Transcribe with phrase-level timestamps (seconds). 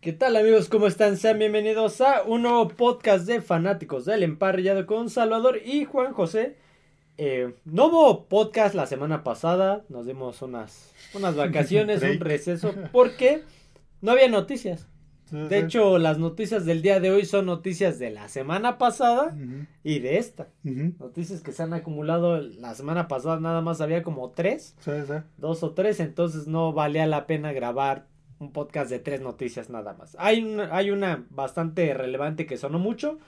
[0.00, 0.68] ¿Qué tal amigos?
[0.68, 1.16] ¿Cómo están?
[1.16, 6.54] Sean bienvenidos a un nuevo podcast de fanáticos del emparrillado con Salvador y Juan José.
[7.16, 13.42] Eh, no hubo podcast la semana pasada, nos dimos unas, unas vacaciones, un receso, porque
[14.00, 14.86] no había noticias.
[15.32, 19.36] De hecho, las noticias del día de hoy son noticias de la semana pasada
[19.82, 20.46] y de esta.
[20.62, 24.76] Noticias que se han acumulado la semana pasada, nada más había como tres,
[25.38, 28.06] dos o tres, entonces no valía la pena grabar
[28.38, 30.16] un podcast de tres noticias nada más.
[30.18, 33.18] Hay una, hay una bastante relevante que sonó mucho,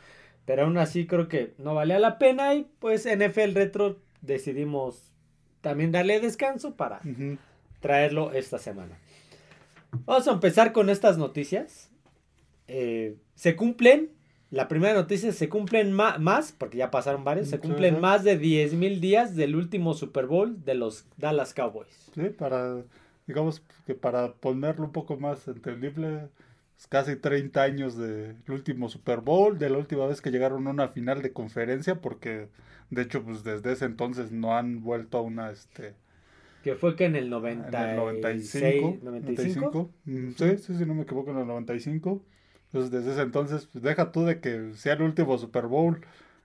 [0.45, 5.13] pero aún así creo que no valía la pena y pues NFL Retro decidimos
[5.61, 7.01] también darle descanso para
[7.81, 8.99] traerlo esta semana.
[10.05, 11.91] Vamos a empezar con estas noticias.
[12.69, 14.11] Eh, se cumplen,
[14.51, 18.75] la primera noticia, se cumplen más, porque ya pasaron varios, se cumplen más de 10
[18.75, 22.11] mil días del último Super Bowl de los Dallas Cowboys.
[22.15, 22.83] Sí, para
[23.31, 26.29] digamos que para ponerlo un poco más entendible,
[26.77, 30.71] es casi 30 años del último Super Bowl, de la última vez que llegaron a
[30.71, 32.49] una final de conferencia, porque
[32.91, 35.95] de hecho pues desde ese entonces no han vuelto a una este
[36.65, 40.95] que fue que en el, 90 en el 95, 95, mm, sí, sí, sí, no
[40.95, 42.23] me equivoco, en el 95.
[42.67, 46.03] Entonces, desde ese entonces, pues deja tú de que sea el último Super Bowl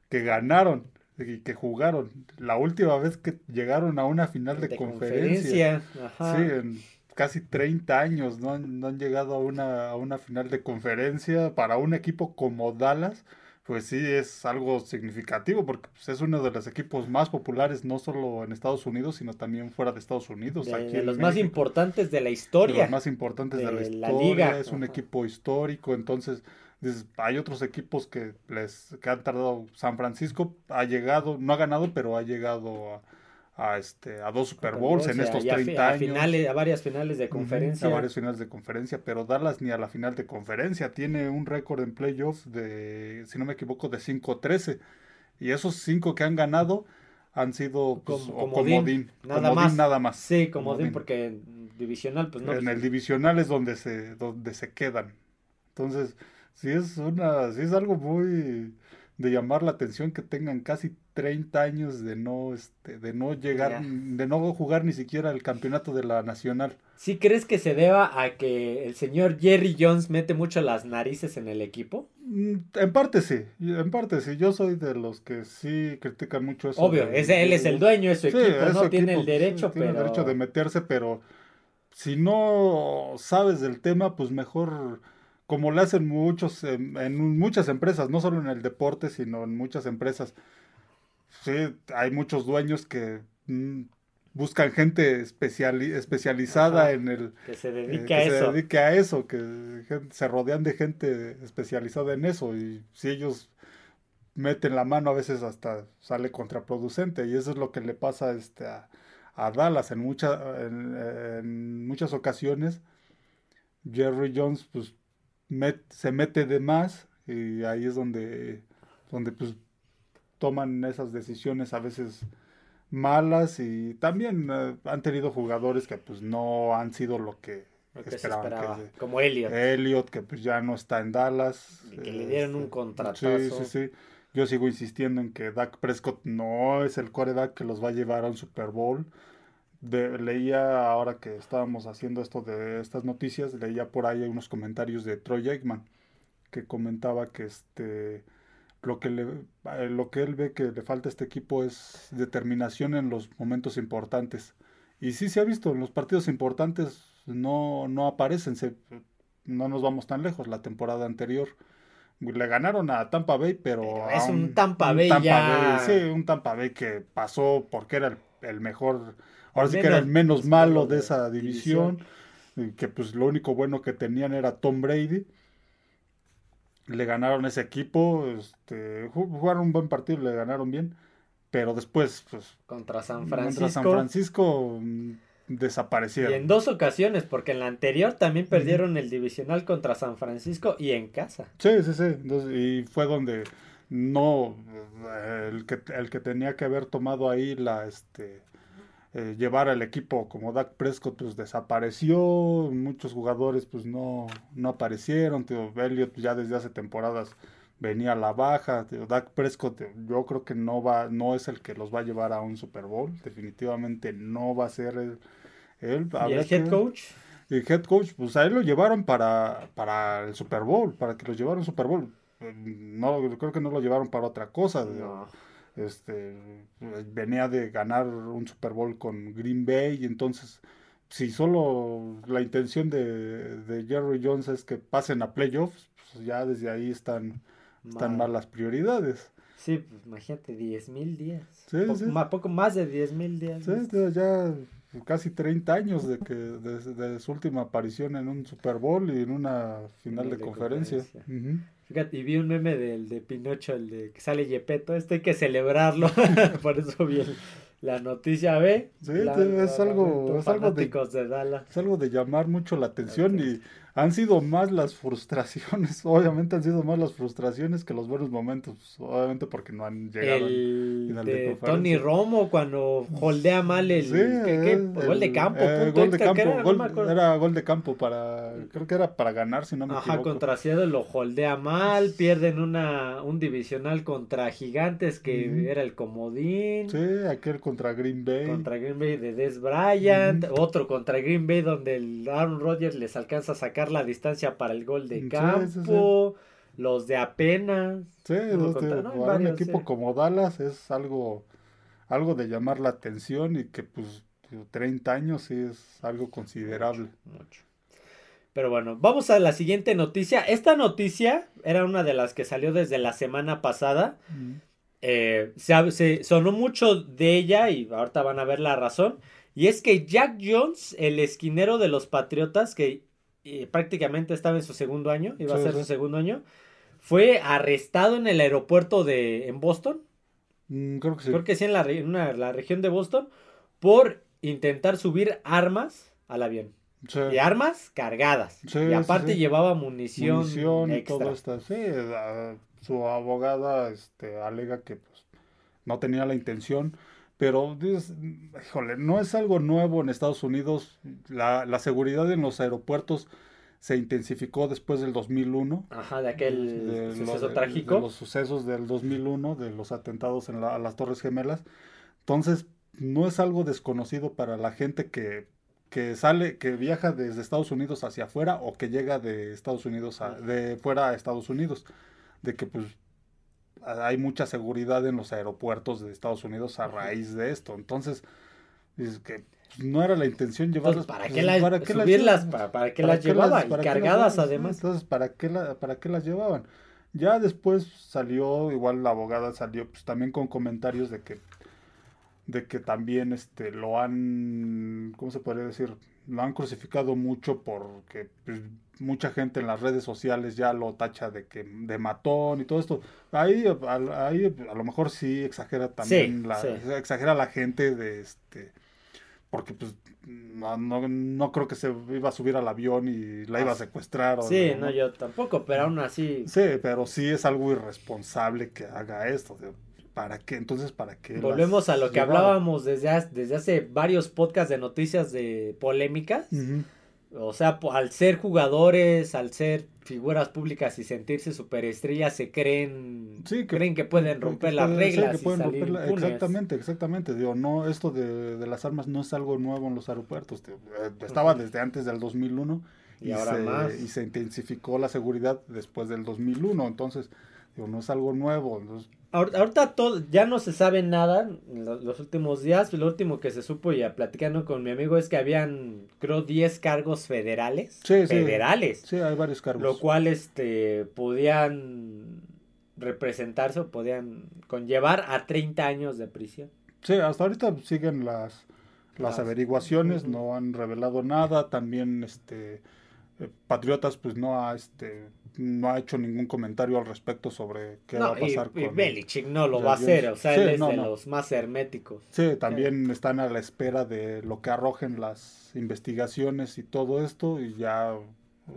[0.08, 0.86] que ganaron
[1.18, 2.12] que jugaron.
[2.38, 5.82] La última vez que llegaron a una final de, conferencia.
[6.18, 6.82] Sí, en
[7.14, 11.56] casi 30 años no han, no han llegado a una, a una final de conferencia
[11.56, 13.24] para un equipo como Dallas.
[13.64, 17.98] Pues sí, es algo significativo porque pues, es uno de los equipos más populares no
[17.98, 20.68] solo en Estados Unidos, sino también fuera de Estados Unidos.
[20.68, 22.76] De, los más importantes de la historia.
[22.76, 24.20] De los más importantes de, la historia.
[24.20, 24.60] liga.
[24.60, 26.44] Es un equipo histórico, entonces
[27.18, 29.66] hay otros equipos que les que han tardado.
[29.74, 33.02] San Francisco ha llegado, no ha ganado, pero ha llegado
[33.56, 36.00] a, este a dos Super Bowls en estos 30 años.
[36.00, 37.88] Finales, a varias finales de conferencia.
[37.88, 40.94] A varias finales de conferencia, pero Dallas ni a la final de conferencia.
[40.94, 44.80] Tiene un récord en playoffs de, si no me equivoco, de 5-13.
[45.40, 46.86] Y esos cinco que han ganado
[47.34, 49.76] han sido pues, como, comodín, nada, más.
[49.76, 50.16] nada más.
[50.16, 52.54] Sí, comodín, porque en divisional, pues no.
[52.54, 55.14] En el divisional es donde se, donde se quedan.
[55.70, 56.16] Entonces,
[56.56, 58.74] sí es una, sí es algo muy
[59.18, 63.82] de llamar la atención que tengan casi 30 años de no, este, de no llegar,
[63.82, 66.76] de no jugar ni siquiera el campeonato de la nacional.
[66.98, 71.38] ¿Sí crees que se deba a que el señor Jerry Jones mete mucho las narices
[71.38, 72.10] en el equipo?
[72.26, 74.36] Mm, en parte sí, en parte sí.
[74.36, 76.82] Yo soy de los que sí critican mucho eso.
[76.82, 80.26] Obvio, él es el dueño de su equipo, no tiene el derecho, tiene el derecho
[80.26, 81.22] de meterse, pero
[81.92, 85.00] si no sabes del tema, pues mejor
[85.48, 89.86] como lo hacen muchos en, muchas empresas, no solo en el deporte, sino en muchas
[89.86, 90.34] empresas.
[91.44, 93.84] Sí, hay muchos dueños que mm,
[94.34, 98.46] buscan gente especializada en el que se dedique a eso.
[98.46, 103.50] Se dedique a eso, que se rodean de gente especializada en eso y si ellos
[104.34, 108.34] meten la mano a veces hasta sale contraproducente y eso es lo que le pasa
[108.34, 108.90] este a,
[109.52, 112.82] Dallas en, muchas en muchas ocasiones.
[113.90, 114.96] Jerry Jones pues
[115.90, 118.64] se mete de más y ahí es donde,
[119.12, 119.56] donde pues
[120.38, 122.26] toman esas decisiones a veces
[122.92, 127.66] malas y también eh, han tenido jugadores que pues no han sido lo que,
[128.06, 128.92] esperaban.
[128.98, 129.52] como Elliot.
[129.52, 131.82] Elliot, que pues ya no está en Dallas.
[132.04, 133.16] que le dieron un este, contrato.
[133.16, 133.92] Sí, sí, sí.
[134.34, 137.94] Yo sigo insistiendo en que Dak Prescott no es el coreback que los va a
[137.94, 139.06] llevar a un Super Bowl
[139.82, 145.18] leía ahora que estábamos haciendo esto de estas noticias, leía por ahí unos comentarios de
[145.18, 145.84] Troy Aikman
[146.52, 148.24] que comentaba que este
[148.82, 152.08] lo que le, eh, lo que él ve que le falta a este equipo es
[152.12, 154.56] determinación en los momentos importantes.
[155.00, 158.56] Y sí se ha visto, en los partidos importantes no, no aparecen,
[159.44, 160.48] no nos vamos tan lejos.
[160.48, 161.50] La temporada anterior
[162.20, 165.80] le ganaron a Tampa Bay, pero, es un, Tampa Bay ya.
[165.86, 169.16] sí, un Tampa Bay que pasó porque era el mejor
[169.56, 172.00] ahora sí que era el menos malo de esa división,
[172.78, 175.26] que pues lo único bueno que tenían era Tom Brady.
[176.88, 180.96] Le ganaron ese equipo, este, jugaron un buen partido, le ganaron bien,
[181.50, 182.58] pero después, pues...
[182.68, 183.62] Contra San Francisco.
[183.62, 185.12] Contra San Francisco mm,
[185.48, 186.32] desaparecieron.
[186.32, 190.76] Y en dos ocasiones, porque en la anterior también perdieron el divisional contra San Francisco
[190.78, 191.46] y en casa.
[191.58, 192.04] Sí, sí, sí.
[192.54, 193.46] y fue donde
[193.90, 194.56] no
[195.50, 198.42] el que, el que tenía que haber tomado ahí la este
[199.16, 205.46] eh, llevar al equipo como Dak Prescott pues desapareció, muchos jugadores pues no, no aparecieron,
[205.46, 207.34] tío, Elliot pues, ya desde hace temporadas
[207.80, 211.62] venía a la baja, tío, Dak Prescott yo creo que no va, no es el
[211.62, 215.18] que los va a llevar a un Super Bowl, definitivamente no va a ser él.
[215.80, 217.04] ¿Y el head coach?
[217.50, 221.26] Y head coach, pues a él lo llevaron para, para el Super Bowl, para que
[221.26, 222.14] lo llevaran al Super Bowl.
[222.42, 224.84] Eh, No, creo que no lo llevaron para otra cosa.
[224.84, 225.28] No.
[225.76, 226.36] Este,
[227.14, 230.62] venía de ganar un Super Bowl con Green Bay y entonces
[231.10, 236.46] si solo la intención de, de Jerry Jones es que pasen a playoffs, pues ya
[236.46, 237.42] desde ahí están,
[237.88, 238.32] están Mal.
[238.34, 239.32] las prioridades.
[239.58, 241.44] Sí, pues imagínate, 10 mil días.
[241.68, 242.06] Sí, poco, sí.
[242.06, 243.64] ma- poco más de 10 mil días.
[243.64, 244.54] Sí, tío, ya
[245.04, 249.22] casi 30 años de que de, de su última aparición en un Super Bowl y
[249.22, 251.04] en una final de, de conferencia.
[251.86, 255.20] Fíjate, y vi un meme del de Pinocho, el de que sale Yepeto, este hay
[255.22, 256.10] que celebrarlo.
[256.64, 257.36] Por eso vi el-
[257.82, 258.90] la noticia, ¿ve?
[259.04, 261.64] Sí, La- es la- algo- es algo de- de Dallas.
[261.70, 263.62] Es algo de llamar mucho la atención y
[263.98, 268.98] han sido más las frustraciones, obviamente han sido más las frustraciones que los buenos momentos,
[269.00, 270.48] obviamente porque no han llegado.
[270.48, 271.56] El final de de.
[271.56, 274.72] Tony Romo cuando holdea mal el Sí, ¿qué- qué?
[274.74, 276.58] el- gol de campo, eh, punto gol de extra, ¿qué campo, era?
[276.58, 277.12] No gol- acuerdo.
[277.12, 280.30] era gol de campo para, creo que era para ganar, si no me Ajá, equivoco.
[280.30, 285.70] contra Seattle lo holdea mal, pierden una, un divisional contra Gigantes que Ujú.
[285.70, 286.98] era el comodín, Sí,
[287.30, 288.46] aquel contra Green Bay.
[288.48, 293.16] contra Green Bay de Des Bryant, otro contra Green Bay donde el Aaron Rodgers les
[293.16, 296.36] alcanza a sacar la distancia para el gol de Sí, campo,
[296.78, 298.04] los de apenas.
[298.26, 301.44] Sí, no, para un equipo como Dallas es algo,
[302.08, 304.24] algo de llamar la atención y que pues
[304.72, 307.08] 30 años sí es algo considerable.
[307.26, 307.62] Mucho.
[308.54, 310.40] Pero bueno, vamos a la siguiente noticia.
[310.40, 314.18] Esta noticia era una de las que salió desde la semana pasada.
[315.02, 319.20] Eh, se, se sonó mucho de ella y ahorita van a ver la razón.
[319.56, 323.04] Y es que Jack Jones, el esquinero de los Patriotas, que
[323.46, 325.80] eh, prácticamente estaba en su segundo año, iba a ser sí.
[325.80, 326.44] su segundo año,
[327.00, 330.02] fue arrestado en el aeropuerto de en Boston,
[330.68, 331.30] Mm, creo que sí.
[331.32, 333.30] creo que sí en la, re- en una- la región de Boston,
[333.80, 336.74] por intentar subir armas al avión.
[337.08, 337.20] Sí.
[337.34, 338.62] Y armas cargadas.
[338.68, 339.38] Sí, y aparte sí.
[339.40, 341.60] llevaba munición, Munición y todo esto.
[341.60, 345.24] Sí, la- su abogada este, alega que pues,
[345.86, 346.98] no tenía la intención,
[347.38, 348.14] pero dices,
[348.68, 351.00] híjole, no es algo nuevo en Estados Unidos.
[351.28, 353.28] La, la seguridad en los aeropuertos
[353.80, 355.86] se intensificó después del 2001.
[355.90, 357.96] Ajá, de aquel de suceso lo- trágico.
[357.96, 361.64] de los sucesos del 2001, de los atentados en la- a las Torres Gemelas.
[362.22, 365.48] Entonces, no es algo desconocido para la gente que,
[365.90, 370.22] que sale, que viaja desde Estados Unidos hacia afuera o que llega de Estados Unidos
[370.22, 371.86] a, de fuera a Estados Unidos,
[372.42, 372.86] de que pues
[373.84, 377.76] hay mucha seguridad en los aeropuertos de Estados Unidos a raíz de esto.
[377.76, 378.24] Entonces,
[378.98, 381.06] dices que pues, no era la intención llevarlas.
[381.06, 382.42] Entonces, ¿para pues, qué las, ¿para qué las subirlas?
[382.42, 382.46] llevas?
[382.46, 383.60] ¿Para, para qué ¿Para las qué llevaba?
[383.60, 384.40] las- y las cargadas llevas?
[384.40, 384.78] además.
[384.78, 386.66] Entonces, ¿para qué, la- ¿para qué las llevaban?
[387.14, 391.40] Ya después salió, igual la abogada salió pues también con comentarios de que
[392.48, 395.96] de que también este lo han, ¿cómo se podría decir?
[396.28, 398.62] Lo han crucificado mucho porque pues,
[399.00, 402.80] mucha gente en las redes sociales ya lo tacha de que de matón y todo
[402.80, 403.02] esto.
[403.32, 406.68] Ahí, a, ahí a lo mejor sí exagera también Sí, la, sí.
[406.98, 408.72] exagera la gente de este
[409.50, 409.94] porque pues
[410.28, 413.76] no, no, no creo que se iba a subir al avión y la iba a
[413.76, 414.40] secuestrar.
[414.40, 418.86] o Sí, no, yo tampoco, pero aún así Sí, pero sí es algo irresponsable que
[418.86, 419.58] haga esto.
[420.14, 420.56] ¿Para qué?
[420.56, 421.38] Entonces, ¿para qué?
[421.40, 426.48] volvemos a lo que hablábamos desde, hace- desde hace varios podcasts de noticias de polémicas.
[426.52, 426.84] Ujú.
[427.38, 433.62] O sea, al ser jugadores, al ser figuras públicas y sentirse superestrellas, se creen, Sí,
[433.62, 436.10] que- creen que pueden romper las reglas que pueden y salir romperla-.
[436.14, 437.34] Exactamente, exactamente.
[437.36, 440.64] Digo, no, esto de, de las armas no es algo nuevo en los aeropuertos.
[440.68, 442.82] Eh, Estaba desde antes del 2001
[443.22, 443.96] Y ahora se, más.
[444.02, 446.88] y se intensifico la seguridad después del 2001.
[446.88, 447.30] Entonces,
[447.76, 448.80] digo, no es algo nuevo.
[448.80, 452.94] entonces, Ahorita todo, ya no se sabe nada en lo- los últimos días.
[452.94, 456.80] Lo último que se supo y platicando con mi amigo es que habían, creo, 10
[456.80, 458.00] cargos federales.
[458.04, 459.02] Sí, federales.
[459.02, 459.84] sí, hay varios cargos.
[459.84, 462.42] Lo cual este, podían
[462.98, 466.70] representarse o podían conllevar a 30 años de prisión.
[467.02, 468.66] Sí, hasta ahorita siguen las,
[469.18, 471.70] las averiguaciones, no han revelado nada.
[471.70, 472.82] También este
[473.40, 475.28] eh, Patriotas pues no ha este
[475.58, 479.48] no ha hecho ningún comentario al respecto sobre qué va a pasar y con Belichick
[479.48, 481.06] no lo va a hacer, o sea, Sí, él es no, de no.
[481.06, 482.24] los más herméticos.
[482.30, 487.60] Sí, también están a la espera de lo que arrojen las investigaciones y todo esto
[487.60, 488.16] y ya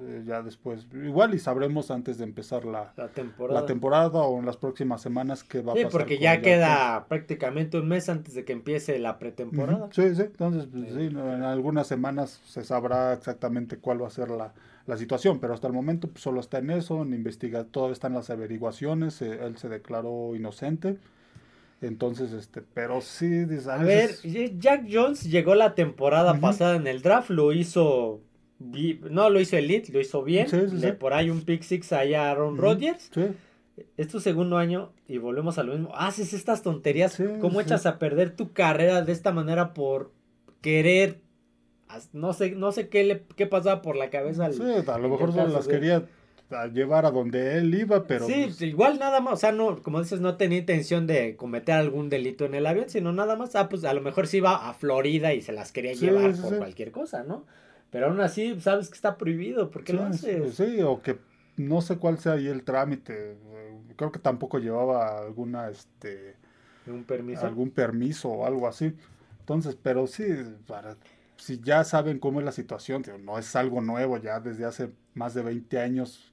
[0.03, 3.61] eh, ya después igual y sabremos antes de empezar la, La temporada.
[3.63, 6.43] la temporada o en las próximas semanas qué va a Sí, pasar porque con ya
[6.43, 9.89] queda prácticamente un mes antes de que empiece la pretemporada.
[9.93, 14.31] Sí, sí, entonces pues, sí, en algunas semanas se sabrá exactamente cuál va a ser
[14.31, 14.53] la,
[14.89, 18.15] la situación, pero hasta el momento pues, solo está en eso, en investiga, todavía están
[18.15, 20.97] las averiguaciones, eh, él se declaró inocente,
[21.81, 24.11] entonces, este, pero sí, dices, a ver,
[24.59, 28.21] Jack Jones llegó la temporada pasada en el draft, lo hizo
[28.59, 30.49] no lo hizo Elite, lo hizo bien.
[30.49, 30.93] Sí, sí, Le- sí.
[30.95, 32.57] Por ahí un pick six allá a Aaron.
[32.57, 33.11] Rodgers.
[33.97, 35.95] Es tu segundo año y volvemos a lo mismo.
[35.95, 37.17] Haces estas tonterías.
[37.41, 40.11] ¿Cómo echas a perder tu carrera de esta manera por
[40.61, 41.21] querer?
[42.13, 44.47] No sé, no sé qué le qué pasaba por la cabeza.
[44.47, 46.07] al- sí, a lo mejor solo las quería
[46.51, 49.83] a llevar a donde él iba, pero sí, pues, igual nada más, o sea, no,
[49.83, 53.55] como dices, no tenía intención de cometer algún delito en el avión, sino nada más,
[53.57, 56.35] ah, pues a lo mejor sí iba a Florida y se las quería Sí, llevar
[56.35, 56.57] sí, por sí.
[56.57, 57.47] cualquier cosa, ¿no?
[57.91, 60.53] Pero aún así, sabes que está prohibido, ¿por qué lo sí, haces?
[60.53, 61.19] sí, o que
[61.57, 63.33] no sé cuál sea ahí el trámite.
[63.33, 66.37] eh, Creo que tampoco llevaba alguna, este,
[66.87, 67.47] Un permiso.
[67.47, 68.95] algún permiso o algo así.
[69.41, 70.25] Entonces, pero sí,
[70.67, 70.97] para,
[71.39, 75.35] si ya saben cómo es la situación, no es algo nuevo, ya desde hace más
[75.35, 76.33] de 20 años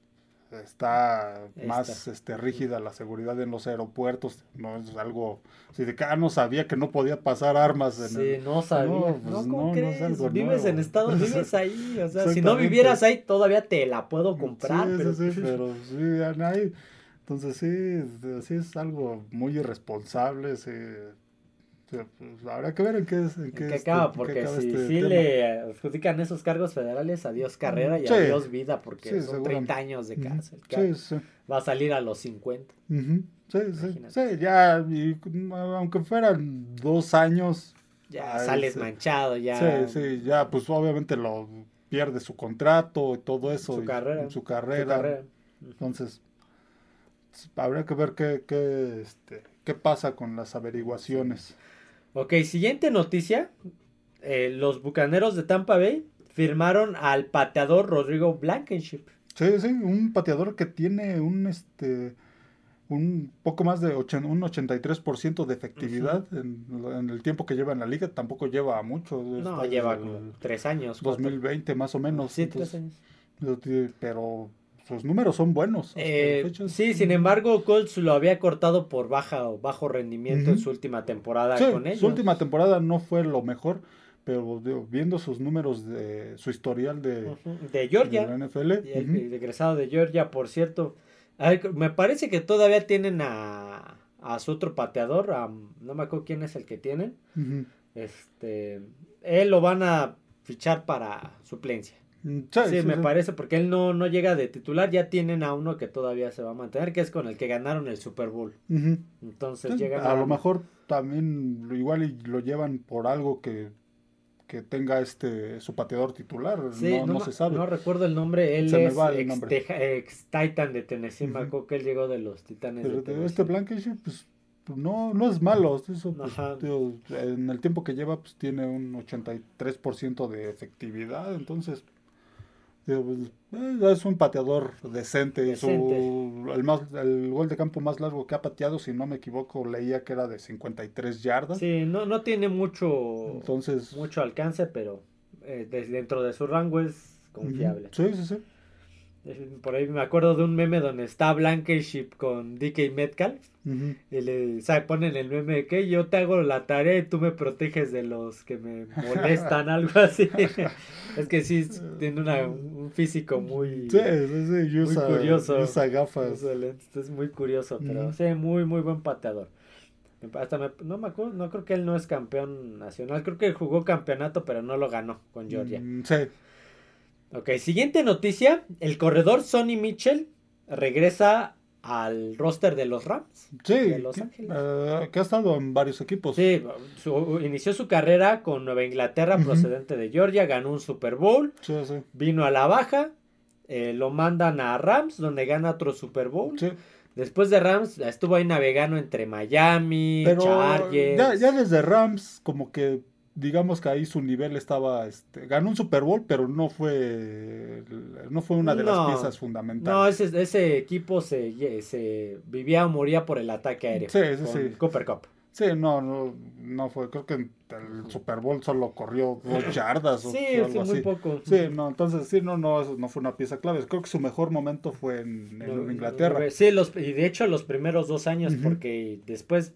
[0.52, 5.40] está más este, rígida la seguridad en los aeropuertos, no es algo,
[5.74, 8.92] si de cada no sabía que no podía pasar armas en Sí, el- no sabía.
[8.92, 10.02] No, No, pues, ¿cómo no, no es crees?
[10.02, 10.68] algo vives nuevo.
[10.68, 11.98] en Estados vives ahí.
[12.00, 14.86] O sea, si no vivieras ahí, todavía te la puedo comprar.
[14.86, 16.72] Sí, pero, sí, sí, pero sí, hay.
[17.20, 20.70] Entonces sí, sí es algo muy irresponsable, sí.
[21.90, 24.06] Sí, pues, habrá que ver en qué, es- en ¿En qué, qué este, acaba?
[24.06, 25.08] en qué Porque acaba si este tema.
[25.08, 28.12] le adjudican esos cargos federales, adiós carrera y Sí.
[28.14, 29.50] adiós vida, porque Sí, son seguramente.
[29.66, 30.58] 30 años de cárcel.
[30.96, 31.16] Sí.
[31.50, 32.74] Va a salir a los 50.
[32.90, 33.22] Ujú.
[33.48, 34.10] Sí, sí, Imagínate.
[34.10, 35.16] sí, ya, y,
[35.52, 37.72] aunque fueran dos años,
[38.08, 38.78] Ya Ay, sales sí.
[38.80, 39.86] manchado, ya.
[39.88, 41.48] sí, sí, ya, pues obviamente lo
[41.88, 43.74] pierde su contrato y todo eso.
[43.76, 44.24] Su y carrera.
[44.24, 44.96] Su su carrera.
[44.96, 45.22] carrera.
[45.64, 46.20] Entonces,
[47.56, 51.56] habría que ver qué, qué, este, qué pasa con las averiguaciones.
[52.18, 53.50] Ok, siguiente noticia.
[54.22, 59.02] Eh, los bucaneros de Tampa Bay firmaron al pateador Rodrigo Blankenship.
[59.34, 62.14] Sí, sí, un pateador que tiene un este
[62.88, 66.64] un poco más de ochen- un 83% de efectividad en,
[66.98, 69.22] en el tiempo que lleva en la liga, tampoco lleva mucho.
[69.22, 71.00] No, está lleva como tres años.
[71.02, 71.22] cuatro.
[71.24, 72.32] 2020 más o menos.
[72.32, 72.94] Sí, tres años.
[74.00, 74.48] pero
[74.86, 75.92] sus números son buenos.
[75.96, 80.70] Eh, sí, sin embargo, Colts lo había cortado por baja o bajo rendimiento en su
[80.70, 82.00] última temporada Sí, con ellos.
[82.00, 83.80] su última temporada no fue lo mejor,
[84.24, 87.34] pero digo, viendo sus números de su historial de,
[87.72, 88.26] De Georgia.
[88.26, 90.96] de la NFL, Y el ujú, el egresado de Georgia, por cierto.
[91.38, 95.32] Ver, me parece que todavía tienen a, a su otro pateador.
[95.32, 95.50] a-
[95.80, 97.16] no me acuerdo quién es el que tienen.
[97.94, 98.82] Este,
[99.22, 101.96] él lo van a fichar para suplencia.
[102.26, 104.90] Mm, Sí, me parece, porque él no, no llega de titular.
[104.90, 107.46] Ya tienen a uno que todavía se va a mantener, que es con el que
[107.46, 108.54] ganaron el Super Bowl.
[109.22, 113.68] Entonces llegan a lo mejor también igual lo llevan por algo que,
[114.46, 117.56] que tenga este su pateador titular, no, no se sabe.
[117.56, 118.58] No recuerdo el nombre.
[118.58, 119.48] Él Se me es ex, nombre.
[119.48, 121.26] Teja- ex Titan de Tennessee.
[121.26, 121.46] Me Ujú.
[121.46, 123.26] acuerdo que él llegó de los Titanes Pero de Tennessee.
[123.26, 124.26] este Blankenship, pues
[124.74, 125.76] no, no es malo.
[125.76, 131.34] Eso, pues, en el tiempo que lleva, pues tiene un 83% de efectividad.
[131.34, 131.95] Entonces, pues,
[132.86, 135.56] es un pateador decente.
[135.56, 139.16] su- el, más, el gol de campo más largo que ha pateado, si no me
[139.16, 141.58] equivoco, leía que era de 53 yardas.
[141.58, 142.88] Sí, no, no tiene mucho,
[143.34, 145.02] Entonces, mucho alcance, pero
[145.42, 147.88] eh, dentro de su rango es confiable.
[147.92, 148.42] sí, sí, sí.
[149.62, 153.40] Por ahí me acuerdo de un meme donde está Blankenship con DK Metcalf.
[154.12, 157.18] Y le sabe, ponen el meme de que yo te hago la tarea y tú
[157.18, 160.30] me proteges de los que me molestan, algo así.
[161.16, 161.68] es que sí,
[161.98, 165.58] tiene una- un físico muy, Sí, sí, muy curioso.
[165.58, 166.44] usa gafas.
[166.94, 169.48] Es muy curioso, pero sí, muy, muy buen pateador.
[170.34, 173.22] Hasta me- no me acuerdo, no creo que él no es campeón nacional.
[173.24, 175.80] Creo que jugó campeonato, pero no lo ganó con Georgia.
[175.80, 176.14] Mm, Sí,
[177.32, 178.64] Ok, siguiente noticia.
[178.80, 180.28] El corredor Sonny Mitchell
[180.68, 183.48] regresa al roster de los Rams.
[183.62, 183.74] sí.
[183.74, 184.50] De Los que, Ángeles.
[184.56, 186.34] eh, que ha estado en varios equipos.
[186.34, 186.64] Sí,
[186.96, 191.74] su- inició su carrera con Nueva Inglaterra procedente de Georgia, ganó un Super Bowl, Sí,
[191.84, 191.94] sí.
[192.12, 193.10] vino a la baja,
[193.68, 196.58] eh, lo mandan a Rams, donde gana otro Super Bowl.
[196.58, 196.70] sí.
[197.14, 201.16] Después de Rams, estuvo ahí navegando entre Miami, Pero Chargers.
[201.16, 203.00] ya, ya desde Rams, como que
[203.36, 207.84] digamos que ahí su nivel estaba, este, ganó un Super Bowl, pero no fue,
[208.30, 208.90] no fue una de No.
[208.90, 210.20] las piezas No, fundamentales.
[210.20, 214.08] ese, ese equipo se, se vivía o moría por el ataque aéreo.
[214.08, 214.76] Sí, sí, con sí.
[214.78, 215.20] Cooper Cup.
[215.52, 217.50] Sí, no, no, no fue, creo que el
[218.08, 221.40] Super Bowl solo corrió dos yardas o Sí, algo sí, muy poco.
[221.44, 223.86] Sí, no, entonces sí, no, no, eso no fue una pieza clave.
[223.86, 226.40] Creo que su mejor momento fue en, en No, Inglaterra.
[226.44, 229.72] no, Sí, los, y de hecho los primeros dos años, porque después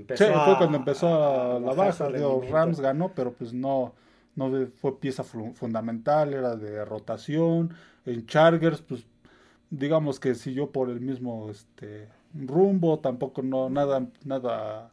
[0.00, 2.08] empezó Sí, fue cuando empezó a, la baja.
[2.10, 2.42] Digo.
[2.50, 3.94] Rams ganó, pero pues no,
[4.36, 4.50] no
[4.80, 7.74] fue pieza fu- fundamental, era de rotación.
[8.06, 9.06] En Chargers, pues
[9.70, 14.90] digamos que siguió por el mismo este rumbo, tampoco no nada nada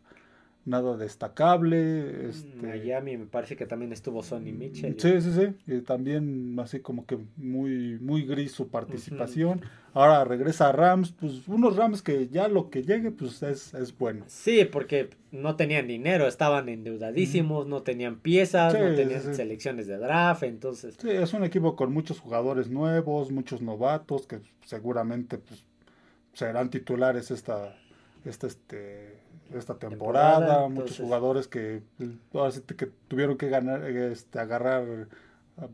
[0.66, 2.30] nada destacable.
[2.30, 2.56] Este...
[2.62, 5.00] Miami me parece que también estuvo Sonny Mitchell.
[5.00, 5.72] Sí, sí, sí.
[5.72, 9.62] Y también así como que muy, muy gris su participación.
[9.94, 13.98] Ahora regresa a Rams, pues unos Rams que ya lo que llegue pues es, es
[13.98, 14.26] bueno.
[14.28, 20.44] Sí, porque no tenían dinero, estaban endeudadísimos, no tenían piezas, no tenían selecciones de draft,
[20.44, 20.98] entonces...
[21.00, 25.64] Sí, es un equipo con muchos jugadores nuevos, muchos novatos que seguramente pues
[26.34, 27.78] serán titulares esta,
[28.26, 31.84] esta, este, esta temporada, muchos jugadores que,
[32.78, 35.08] que tuvieron que ganar, este, agarrar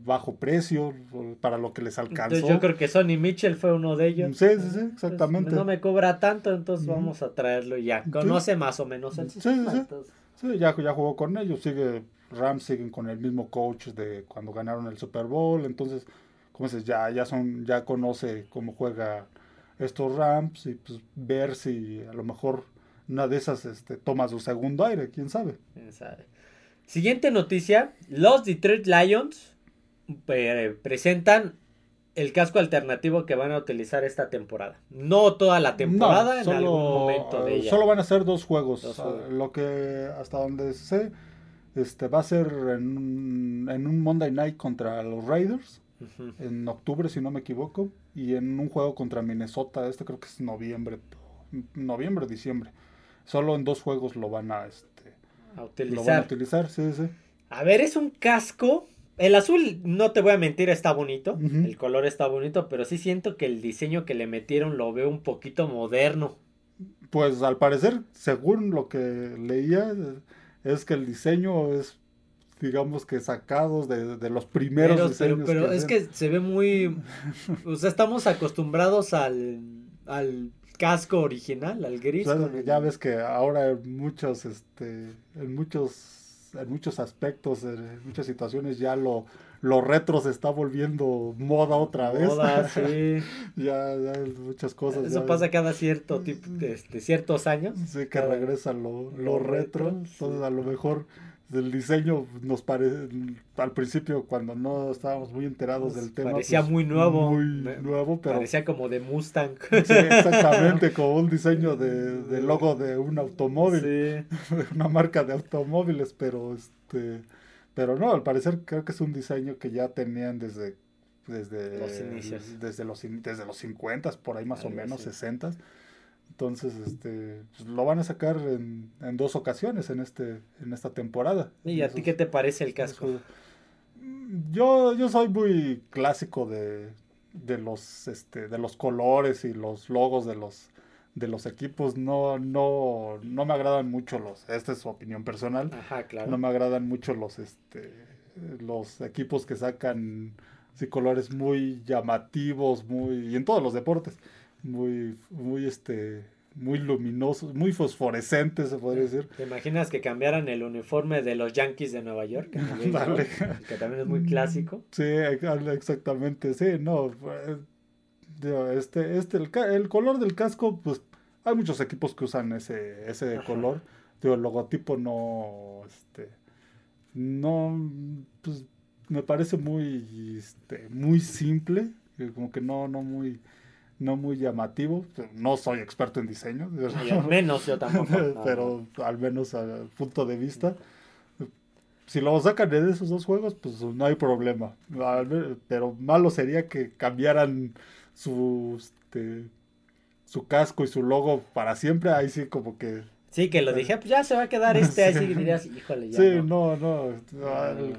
[0.04, 0.94] bajo precio
[1.40, 2.48] para lo que les alcanzó.
[2.48, 4.36] yo creo que Sonny Mitchell fue uno de ellos.
[4.36, 5.54] Sí, sí, sí, exactamente.
[5.54, 8.04] no me cobra tanto, entonces vamos a traerlo ya.
[8.04, 9.70] Conoce más o menos el sistema.
[9.70, 9.86] Sí,
[10.36, 14.52] sí, ya, ya jugó con ellos, sigue Rams siguen con el mismo coach de cuando
[14.52, 16.06] ganaron el Super Bowl, entonces,
[16.52, 19.26] como dices, ya, ya son, ya conoce cómo juega
[19.78, 22.64] estos Rams y pues ver si a lo mejor
[23.12, 25.58] una de esas este, toma su segundo aire, quién sabe.
[25.74, 26.26] ¿Quién sabe?
[26.86, 29.54] Siguiente noticia, los Detroit Lions
[30.82, 31.54] presentan
[32.14, 34.80] el casco alternativo que van a utilizar esta temporada.
[34.90, 37.70] No toda la temporada, solo, en algún momento de ella.
[37.70, 38.98] Solo van a ser dos juegos.
[38.98, 41.12] Ah, lo que hasta donde sé,
[41.74, 45.80] este va a ser en un, en un Monday Night contra los Raiders.
[46.40, 47.90] En octubre, si no me equivoco.
[48.14, 49.86] Y en un juego contra Minnesota.
[49.86, 50.98] Este creo que es noviembre.
[51.74, 52.72] Noviembre, diciembre.
[53.24, 55.12] Solo en dos juegos lo van a, este,
[55.62, 55.96] utilizar.
[55.96, 57.08] Lo van a utilizar, sí, sí.
[57.50, 58.88] A ver, es un casco
[59.18, 61.38] el azul, no te voy a mentir, está bonito.
[61.40, 65.08] El color está bonito, pero sí siento que el diseño que le metieron lo veo
[65.08, 66.38] un poquito moderno.
[67.10, 68.98] Pues al parecer, según lo que
[69.38, 69.94] leía,
[70.64, 71.98] es que el diseño es,
[72.60, 75.42] digamos que sacados de, los primeros diseños.
[75.46, 76.96] Pero, es que se ve muy.
[77.66, 79.60] o sea, estamos acostumbrados al,
[80.06, 80.50] al
[80.82, 82.26] casco original, al gris.
[82.64, 86.18] ya ves que ahora muchos, este, en muchos
[86.58, 89.24] en muchos aspectos, en muchas situaciones ya lo,
[89.60, 92.26] lo retro se está volviendo moda otra vez.
[92.26, 93.18] Moda, sí.
[93.56, 95.04] ya, ya muchas cosas.
[95.04, 97.78] Eso pasa cada cierto tipo de, ciertos años.
[97.86, 99.88] Sí, que regresa lo, lo, retro.
[99.88, 101.06] Entonces a lo mejor
[101.52, 103.08] el diseño nos parece,
[103.56, 106.32] al principio cuando no estábamos muy enterados del tema.
[106.32, 107.30] Parecía pues, muy nuevo.
[107.30, 107.44] Muy
[107.82, 108.36] nuevo, pero...
[108.36, 109.56] Parecía como de Mustang.
[109.70, 113.80] Sí, exactamente, como un diseño de, de logo de un automóvil.
[113.80, 114.54] Sí.
[114.74, 117.22] Una marca de automóviles, pero este...
[117.74, 120.76] Pero no, al parecer creo que es un diseño que ya tenían desde
[121.26, 122.60] desde los inicios.
[122.60, 125.52] desde los desde los 50 por ahí más o menos 60
[126.42, 131.52] entonces, este, pues, lo van a sacar en, dos ocasiones en este, en esta temporada.
[131.64, 133.20] ¿Y a ti qué te parece el casco?
[134.50, 136.90] Yo, yo soy muy clásico de,
[137.32, 140.70] de los, este, de los colores y los logos de los,
[141.14, 141.96] de los equipos.
[141.96, 145.70] No, no, no me agradan mucho los, esta es su opinión personal.
[145.72, 146.28] Ajá, claro.
[146.28, 147.92] No me agradan mucho los, este,
[148.58, 150.32] los equipos que sacan
[150.74, 154.18] sí, colores muy llamativos, muy, y en todos los deportes
[154.62, 159.28] muy, muy, este, muy luminosos, muy fosforescentes, se podría decir.
[159.36, 162.50] ¿Te imaginas que cambiaran el uniforme de los Yankees de Nueva York?
[162.50, 162.58] Que
[163.76, 164.82] también es muy clásico.
[164.90, 167.10] Sí, exactamente, sí, no.
[168.72, 171.00] Este, este, el, color del casco, pues
[171.44, 173.80] hay muchos equipos que usan ese, ese color.
[174.22, 176.28] el logotipo no, este,
[177.14, 177.90] no,
[178.42, 178.64] pues
[179.08, 181.90] me parece muy, este, muy simple,
[182.34, 183.40] como que no, no muy,
[184.02, 185.04] no muy llamativo.
[185.34, 186.70] No soy experto en diseño.
[187.10, 188.08] al menos yo tampoco.
[188.44, 190.76] pero al menos al punto de vista.
[192.06, 194.74] Si lo sacan de esos dos juegos, pues no hay problema.
[195.68, 197.72] Pero malo sería que cambiaran
[198.14, 199.44] su, este,
[200.26, 202.10] su casco y su logo para siempre.
[202.10, 205.04] Ahí sí como que Sí, que lo dije, pues ya se va a quedar este,
[205.06, 206.18] así dirías, híjole, ya.
[206.18, 207.14] Sí, no, no,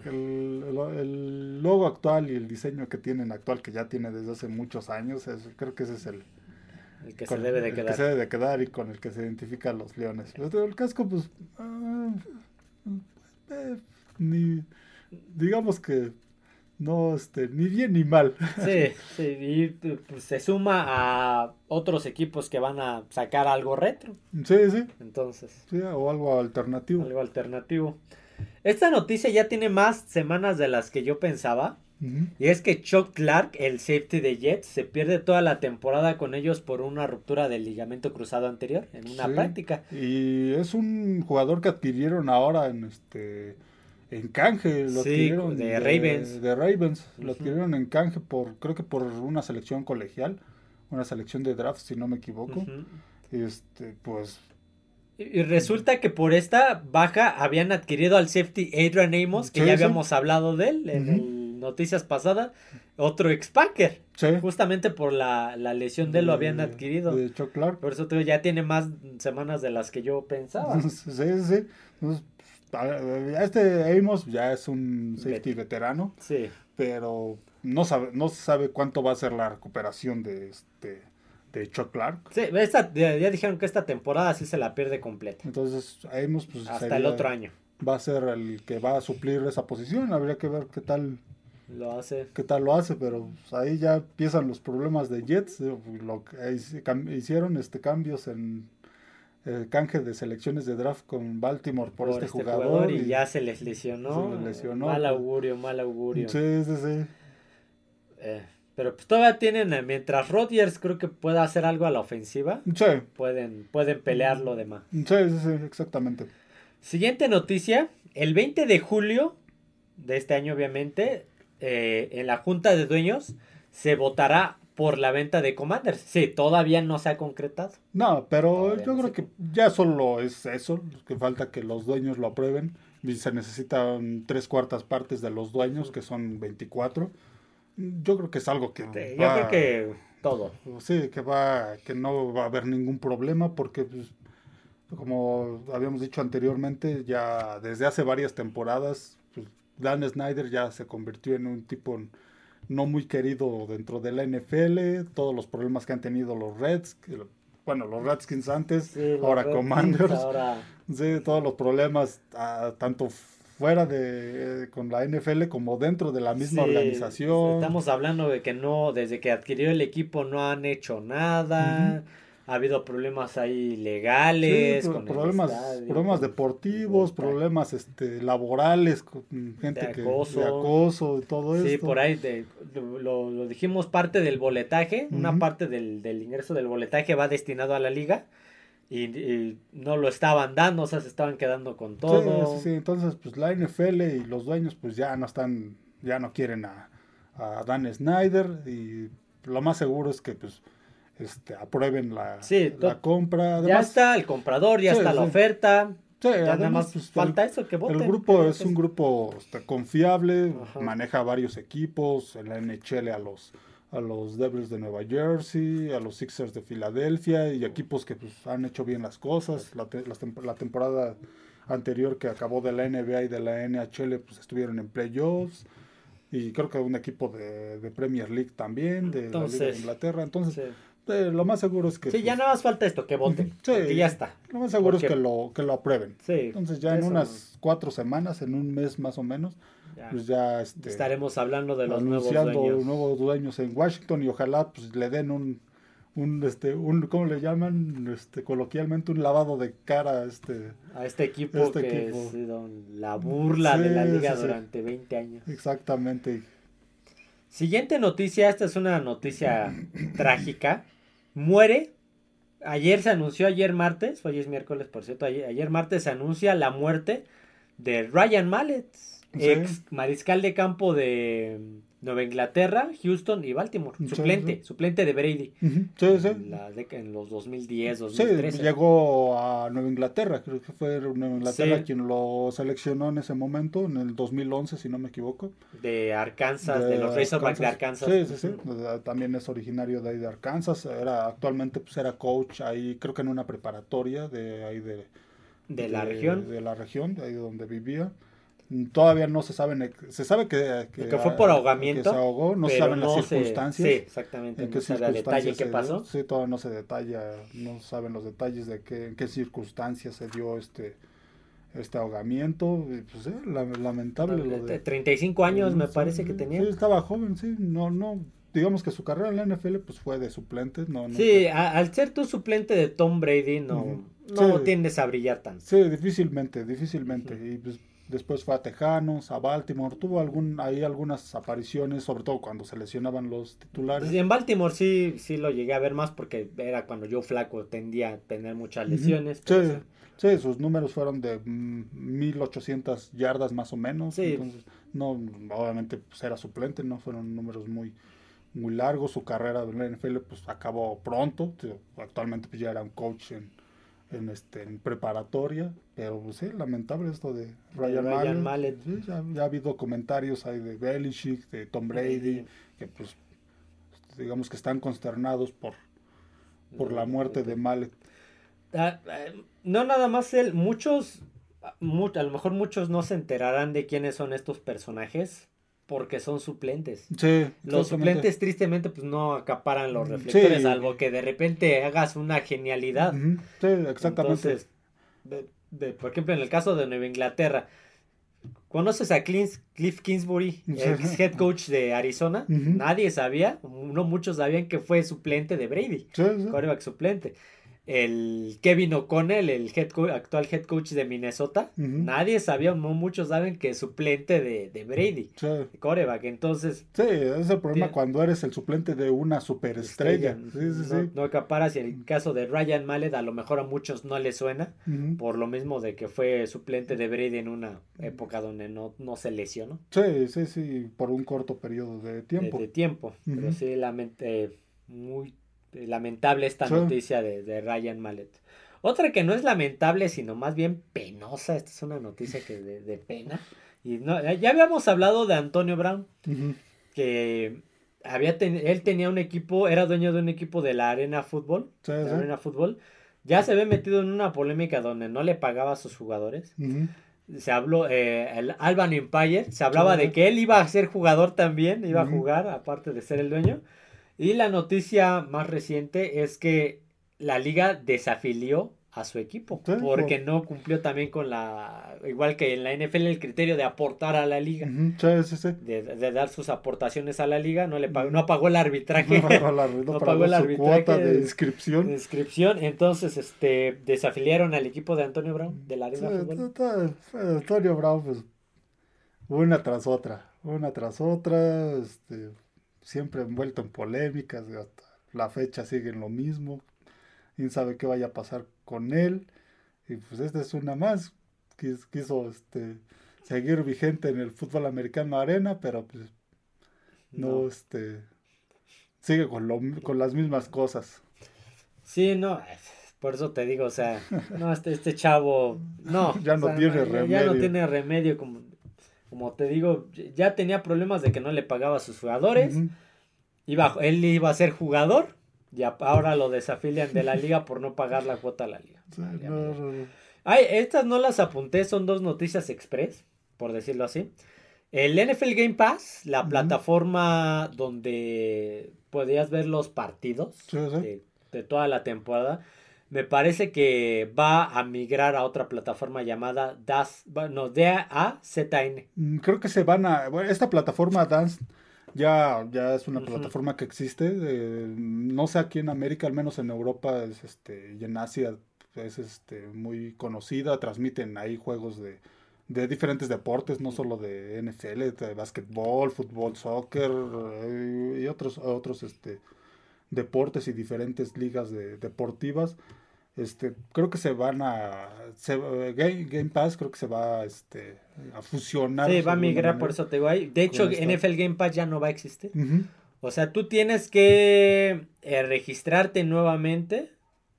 [0.05, 4.91] el, logo actual y el diseño que tienen actual, que ya tiene desde hace muchos
[4.91, 6.23] años, creo que ese es el,
[7.07, 7.87] el que se debe de quedar.
[7.87, 10.35] que se debe de quedar y con el que se identifican los leones.
[10.37, 12.13] El casco, pues, ah,
[13.49, 13.77] eh,
[14.19, 14.63] ni,
[15.35, 16.11] digamos que
[16.83, 18.35] no, este, ni bien ni mal.
[18.63, 19.67] Sí, sí, y
[20.07, 24.15] pues, se suma a otros equipos que van a sacar algo retro.
[24.43, 24.85] Sí, sí.
[24.99, 25.65] Entonces.
[25.69, 27.03] Sí, o algo alternativo.
[27.03, 27.97] Algo alternativo.
[28.63, 31.77] Esta noticia ya tiene más semanas de las que yo pensaba.
[32.37, 36.35] Y es que Chuck Clark, el safety de Jets, se pierde toda la temporada con
[36.35, 39.83] ellos por una ruptura del ligamento cruzado anterior en una práctica.
[39.89, 43.55] Y es un jugador que adquirieron ahora en este
[44.11, 46.41] en canje, lo adquirieron de, Ravens.
[46.41, 50.39] De, Ravens, lo adquirieron en canje por, creo que por una selección colegial,
[50.91, 52.65] una selección de draft, si no me equivoco.
[53.31, 54.39] Este, pues,
[55.17, 59.77] Y resulta que por esta baja habían adquirido al safety Adrian Amos, que Sí, ya
[59.77, 59.83] sí.
[59.83, 62.51] habíamos hablado de él en el noticias pasadas,
[62.97, 64.01] otro ex-Packer.
[64.15, 64.27] Sí.
[64.39, 67.15] Justamente por la, la lesión de él lo habían adquirido.
[67.15, 67.79] De Clark.
[67.79, 70.79] Por eso ya tiene más semanas de las que yo pensaba.
[70.89, 71.67] Sí, sí, sí.
[72.01, 72.23] Entonces,
[73.41, 76.49] este Amos ya es un safety veterano, Sí.
[76.75, 81.01] pero no sabe, no se sabe cuánto va a ser la recuperación de este
[81.53, 82.17] de Chuck Clark.
[82.31, 85.43] Sí, esta, ya, ya dijeron que esta temporada sí se la pierde completa.
[85.45, 87.51] Entonces, Amos pues, Hasta sería- el otro año.
[87.87, 90.13] va a ser el que va a suplir esa posición.
[90.13, 91.19] Habría que ver qué tal
[91.69, 92.27] Lo hace.
[92.33, 95.59] qué tal lo hace, pero pues, ahí ya empiezan los problemas de Jets.
[95.59, 98.67] Lo que hicieron este cambios en
[99.45, 103.61] el canje de selecciones de draft con Baltimore por, este, jugador, y, ya se les
[103.61, 104.29] lesionó.
[104.29, 104.85] se les lesionó.
[104.87, 106.29] Mal augurio, mal augurio.
[106.29, 107.05] Sí, sí, sí.
[108.19, 108.41] Eh,
[108.75, 112.61] pero pues todavía tienen, eh, mientras Rodgers creo que pueda hacer algo a la ofensiva,
[112.75, 114.83] Sí, pueden, pueden pelear lo demás.
[114.91, 116.25] sí, sí, sí, exactamente.
[116.81, 119.35] Siguiente noticia, el 20 de julio
[119.97, 121.25] de este año obviamente,
[121.59, 123.35] eh, en la Junta de Dueños
[123.71, 125.99] se votará por la venta de Commanders.
[125.99, 127.73] Sí, todavía no se ha concretado.
[127.93, 131.85] No, pero Todavía yo no creo que ya solo es eso, que falta que los
[131.85, 132.75] dueños lo aprueben.
[133.03, 137.11] Y se necesitan tres cuartas partes de los dueños, que son 24.
[137.75, 140.51] Yo creo que es algo que Sí, va- yo creo que todo.
[140.79, 144.11] Sí, que va, que no va a haber ningún problema porque, pues,
[144.95, 151.35] como habíamos dicho anteriormente, ya desde hace varias temporadas, pues, Dan Snyder ya se convirtió
[151.35, 151.99] en un tipo
[152.69, 156.97] no muy querido dentro de la NFL, todos los problemas que han tenido los Reds,
[157.65, 160.61] bueno, los Redskins antes, Sí, ahora Redskins, Commanders, Ahora,
[160.93, 166.33] sí, todos los problemas, ah, tanto fuera de con la NFL como dentro de la
[166.33, 167.55] misma sí, organización.
[167.55, 172.03] Estamos hablando de que no, desde que adquirió el equipo no han hecho nada.
[172.45, 174.83] Ha habido problemas ahí legales.
[174.83, 179.23] Sí, con problemas, estadio, problemas deportivos, problemas este, laborales, con
[179.61, 180.39] gente De que acoso.
[180.41, 181.85] de acoso y todo Sí, esto.
[181.87, 186.67] por ahí de- lo, lo dijimos parte del boletaje, una parte del, del ingreso del
[186.67, 188.25] boletaje va destinado a la liga
[188.89, 192.57] y, y no lo estaban dando, o sea, se estaban quedando con Sí, todo.
[192.57, 196.33] sí, sí, entonces pues la NFL y los dueños pues ya no están, ya no
[196.33, 196.89] quieren a,
[197.35, 199.09] a Dan Snyder y
[199.45, 200.61] lo más seguro es que pues
[201.19, 203.61] este aprueben la, Sí, la to- compra.
[203.61, 207.05] ya está el comprador, ya Sí, está la oferta, sí, ya nada además, más pues,
[207.07, 208.01] el- falta eso que voten.
[208.01, 210.79] El grupo es un grupo este, confiable, Ajá.
[210.79, 213.53] maneja varios equipos, en la NHL a los
[213.91, 218.47] a los Devils de Nueva Jersey, a los Sixers de Filadelfia y equipos que pues,
[218.47, 219.75] han hecho bien las cosas.
[219.75, 221.15] La, te- la temporada
[221.67, 225.67] anterior que acabó de la NBA y de la NHL pues estuvieron en playoffs
[226.31, 230.23] y creo que un equipo de, de Premier League también, de la Liga de Inglaterra.
[230.23, 230.61] Entonces, Sí,
[231.07, 233.49] eh, lo más seguro es que Sí, ya pues, nada más falta esto, que voten.
[233.61, 233.71] Sí.
[233.71, 234.35] porque ya está.
[234.51, 236.15] lo más seguro porque- es que lo, que lo aprueben.
[236.25, 239.55] Sí, Entonces ya en unas cuatro semanas, en un mes más o menos,
[239.97, 240.09] ya.
[240.09, 242.85] pues ya este, estaremos hablando de los nuevos anunciando dueños.
[242.85, 245.59] nuevos dueños en Washington y ojalá pues le den un,
[246.15, 248.07] un este, un, ¿cómo le llaman?
[248.13, 252.29] Este, coloquialmente un lavado de cara a este, A este equipo Este que equipo.
[252.31, 254.41] sido la burla de la liga sí, sí.
[254.43, 255.47] durante 20 años.
[255.47, 256.43] exactamente.
[257.49, 259.71] Siguiente noticia, esta es una noticia
[260.17, 260.85] trágica.
[261.33, 261.91] Muere.
[262.65, 266.55] Ayer se anunció, ayer martes, hoy es miércoles por cierto, ayer, ayer martes se anuncia
[266.55, 267.25] la muerte
[267.77, 269.49] de Ryan Mallet, Sí.
[269.49, 271.59] ex mariscal de campo de
[272.03, 273.97] Nueva Inglaterra, Houston y Baltimore.
[273.97, 274.63] Sí, Suplente, sí.
[274.63, 275.53] suplente de Brady.
[275.97, 276.27] Sí, sí.
[276.27, 278.61] En, la década- en los 2010, Sí, 2013.
[278.61, 281.83] llegó a Nueva Inglaterra, creo que fue Nueva Inglaterra Sí.
[281.85, 285.51] quien lo seleccionó en ese momento, en el 2011, si no me equivoco.
[285.81, 288.09] de Arkansas, de, los Razorbacks de Arkansas.
[288.09, 288.47] Sí, sí, sí.
[288.47, 290.85] Eh, También es originario de ahí de Arkansas.
[290.85, 295.05] Era, actualmente pues era coach ahí, creo que en una preparatoria de ahí de,
[295.69, 296.49] De la región.
[296.49, 298.11] De la región, de ahí donde vivía.
[298.91, 302.55] Todavía no se sabe, ne- se sabe que, Que fue por ahogamiento, que se ahogó,
[302.55, 303.87] no se saben no las se- circunstancias.
[303.87, 304.63] sí, exactamente.
[304.63, 305.93] en No qué sabe a detalle circunstancias qué se pasó.
[306.01, 306.05] dio.
[306.05, 307.21] Sí, todavía no se detalla,
[307.53, 310.95] no saben los detalles de qué, en qué circunstancias se dio este
[311.75, 312.85] este ahogamiento.
[312.89, 316.61] y, Pues, eh, la- lamentable lo de, 35 años me parece que tenía.
[316.61, 317.55] Sí, estaba joven, sí.
[317.59, 318.19] No, no.
[318.53, 320.85] Digamos que su carrera en la NFL pues fue de suplente.
[320.87, 324.03] No, no Sí, a- al ser tu suplente de Tom Brady, no,
[324.35, 324.63] no Sí.
[324.63, 325.65] tiendes a brillar tanto.
[325.65, 327.33] Sí, difícilmente, difícilmente.
[327.33, 329.95] Y pues, después fue a Tejanos, a Baltimore.
[329.95, 334.11] Tuvo algún, ahí algunas apariciones, sobre todo cuando se lesionaban los titulares.
[334.11, 338.13] En Baltimore sí, sí lo llegué a ver más porque era cuando yo flaco tendía
[338.13, 339.41] a tener muchas lesiones.
[339.45, 339.77] Sí, sí.
[340.17, 344.15] sí, sus números fueron de mm, 1800 yardas más o menos.
[344.15, 344.33] Sí.
[344.33, 345.11] Entonces, no,
[345.51, 347.93] obviamente pues era suplente, no fueron números muy
[348.53, 349.11] muy largos.
[349.11, 351.53] Su carrera en la NFL pues acabó pronto.
[351.97, 353.49] Actualmente pues ya era un coach en,
[354.17, 358.77] en este en preparatoria, pero pues, sí, lamentable esto de Ryan, Ryan Mallet.
[358.83, 362.45] Sí, ya, ya ha habido comentarios ahí de Belichick, de Tom Brady,
[362.77, 363.15] que pues
[364.17, 365.73] digamos que están consternados por,
[366.77, 367.91] por la muerte de Mallet.
[368.73, 371.19] Ah, eh, no nada más él, muchos,
[371.79, 375.49] mu- a lo mejor muchos no se enterarán de quiénes son estos personajes
[375.93, 377.05] porque son suplentes.
[377.19, 380.63] Sí, Los suplentes tristemente pues no acaparan los reflectores, sí.
[380.63, 383.13] salvo que de repente hagas una genialidad.
[383.13, 384.09] Sí, exactamente.
[384.49, 384.67] Entonces,
[385.23, 387.67] de- de- por ejemplo, en el caso de Nueva Inglaterra,
[388.69, 392.45] ¿conoces a Clint- Cliff Kingsbury, ex head coach de Arizona?
[392.47, 396.47] Nadie sabía, no muchos sabían que fue suplente de Brady, Sí, sí.
[396.79, 397.35] suplente.
[397.85, 403.27] El Kevin O'Connell, el head co- actual head coach de Minnesota, nadie sabía, no muchos
[403.27, 405.47] saben que es suplente de, de Brady, Sí.
[405.79, 406.29] de.
[406.29, 410.37] Entonces, Sí, ese es el problema Tiene- cuando eres el suplente de una superestrella.
[410.53, 410.93] Sí, sí, sí.
[410.93, 411.75] no, no acaparas.
[411.75, 414.73] Y el caso de Ryan Mallet, a lo mejor a muchos no le suena.
[415.17, 419.15] Por lo mismo de que fue suplente de Brady en una época donde no, no
[419.17, 422.57] se lesionó Sí, sí, sí, por un corto periodo de de, tiempo.
[422.59, 423.13] de tiempo.
[423.25, 424.51] Pero sí, lamente,
[424.87, 425.33] muy
[425.75, 426.73] lamentable esta Sí.
[426.73, 428.29] noticia de, de Ryan Mallet.
[428.81, 431.55] Otra que no es lamentable, sino más bien penosa.
[431.55, 433.39] Esta es una noticia que de, de pena.
[433.83, 436.05] Y no, ya habíamos hablado de Antonio Brown,
[436.93, 437.61] que
[438.03, 441.69] había ten- él tenía un equipo, era dueño de un equipo de la Arena Fútbol.
[441.83, 442.09] Sí, de sí.
[442.09, 442.77] la Arena Fútbol.
[443.23, 446.53] Ya se había metido en una polémica donde no le pagaba a sus jugadores.
[447.37, 451.31] Se habló, eh, el Alban Empire, se hablaba de que él iba a ser jugador
[451.31, 453.61] también, iba a jugar, aparte de ser el dueño.
[454.17, 456.81] Y la noticia más reciente es que
[457.17, 462.35] la liga desafilió a su equipo, Sí, porque por- no cumplió también con la, igual
[462.35, 464.67] que en la NFL, el criterio de aportar a la liga.
[464.99, 468.49] Sí, sí, de, de dar sus aportaciones a la liga, no le pagó, no pagó
[468.49, 469.19] el arbitraje.
[469.19, 471.87] No pagó la- no No pagó el arbitraje cuota de inscripción.
[471.87, 476.53] de inscripción, entonces este desafiliaron al equipo de Antonio Brown de la Sí, Arena
[477.13, 478.23] Antonio Brown, pues,
[479.27, 482.29] una tras otra, una tras otra, este,
[482.83, 486.61] siempre envuelto en polémicas, hasta la fecha sigue en lo mismo,
[487.35, 489.27] quién sabe qué vaya a pasar con él,
[489.87, 491.13] y pues esta es una más,
[491.57, 492.77] quis- quiso este,
[493.23, 496.13] seguir vigente en el fútbol americano arena, pero pues
[497.11, 497.47] no, No.
[497.47, 498.01] este,
[499.01, 501.01] sigue con, lo, con las mismas cosas.
[501.83, 502.41] Sí, no,
[502.99, 504.01] por eso te digo, o sea,
[504.39, 506.13] no, este, este chavo, no.
[506.23, 507.39] Ya no o sea, tiene ya- Ya no remedio.
[507.39, 508.41] tiene remedio, como,
[509.13, 512.69] como te digo, ya tenía problemas de que no le pagaba a sus jugadores, Ujú.
[513.45, 515.09] iba, él iba a ser jugador,
[515.55, 518.83] y ahora lo desafilian de la liga por no pagar la cuota a la liga.
[518.91, 519.59] Sí, Válgame no, Dios.
[519.59, 519.85] no, no.
[520.23, 523.05] Ay, estas no las apunté, son dos noticias express,
[523.37, 524.11] por decirlo así.
[524.71, 530.81] El NFL Game Pass, la plataforma donde podías ver los partidos Sí, sí.
[530.81, 532.43] de, de toda la temporada,
[532.93, 538.87] me parece que va a migrar a otra plataforma llamada DAS, no, D-A-Z-N.
[538.95, 540.09] Mm, Creo que se van a.
[540.09, 541.43] Bueno, esta plataforma Dance
[541.95, 544.13] ya, ya es una plataforma que existe.
[544.13, 548.37] eh, no sé aquí en América, al menos en Europa es, este, y en Asia
[548.75, 550.59] es este, muy conocida.
[550.59, 551.99] Transmiten ahí juegos de,
[552.47, 558.83] de diferentes deportes, no solo de NFL, de básquetbol, fútbol, soccer eh, y otros, otros
[558.83, 559.19] este,
[559.89, 562.55] deportes y diferentes ligas de, deportivas.
[563.15, 567.23] Este, creo que se van a se- eh, Game, Game Pass creo que se va
[567.25, 567.77] este,
[568.15, 568.89] a fusionar.
[568.89, 570.27] Sí, va a migrar, por eso te digo ahí.
[570.33, 570.67] De hecho.
[570.69, 572.31] NFL Game Pass ya no va a existir.
[573.01, 576.91] O sea, tú tienes que eh, registrarte nuevamente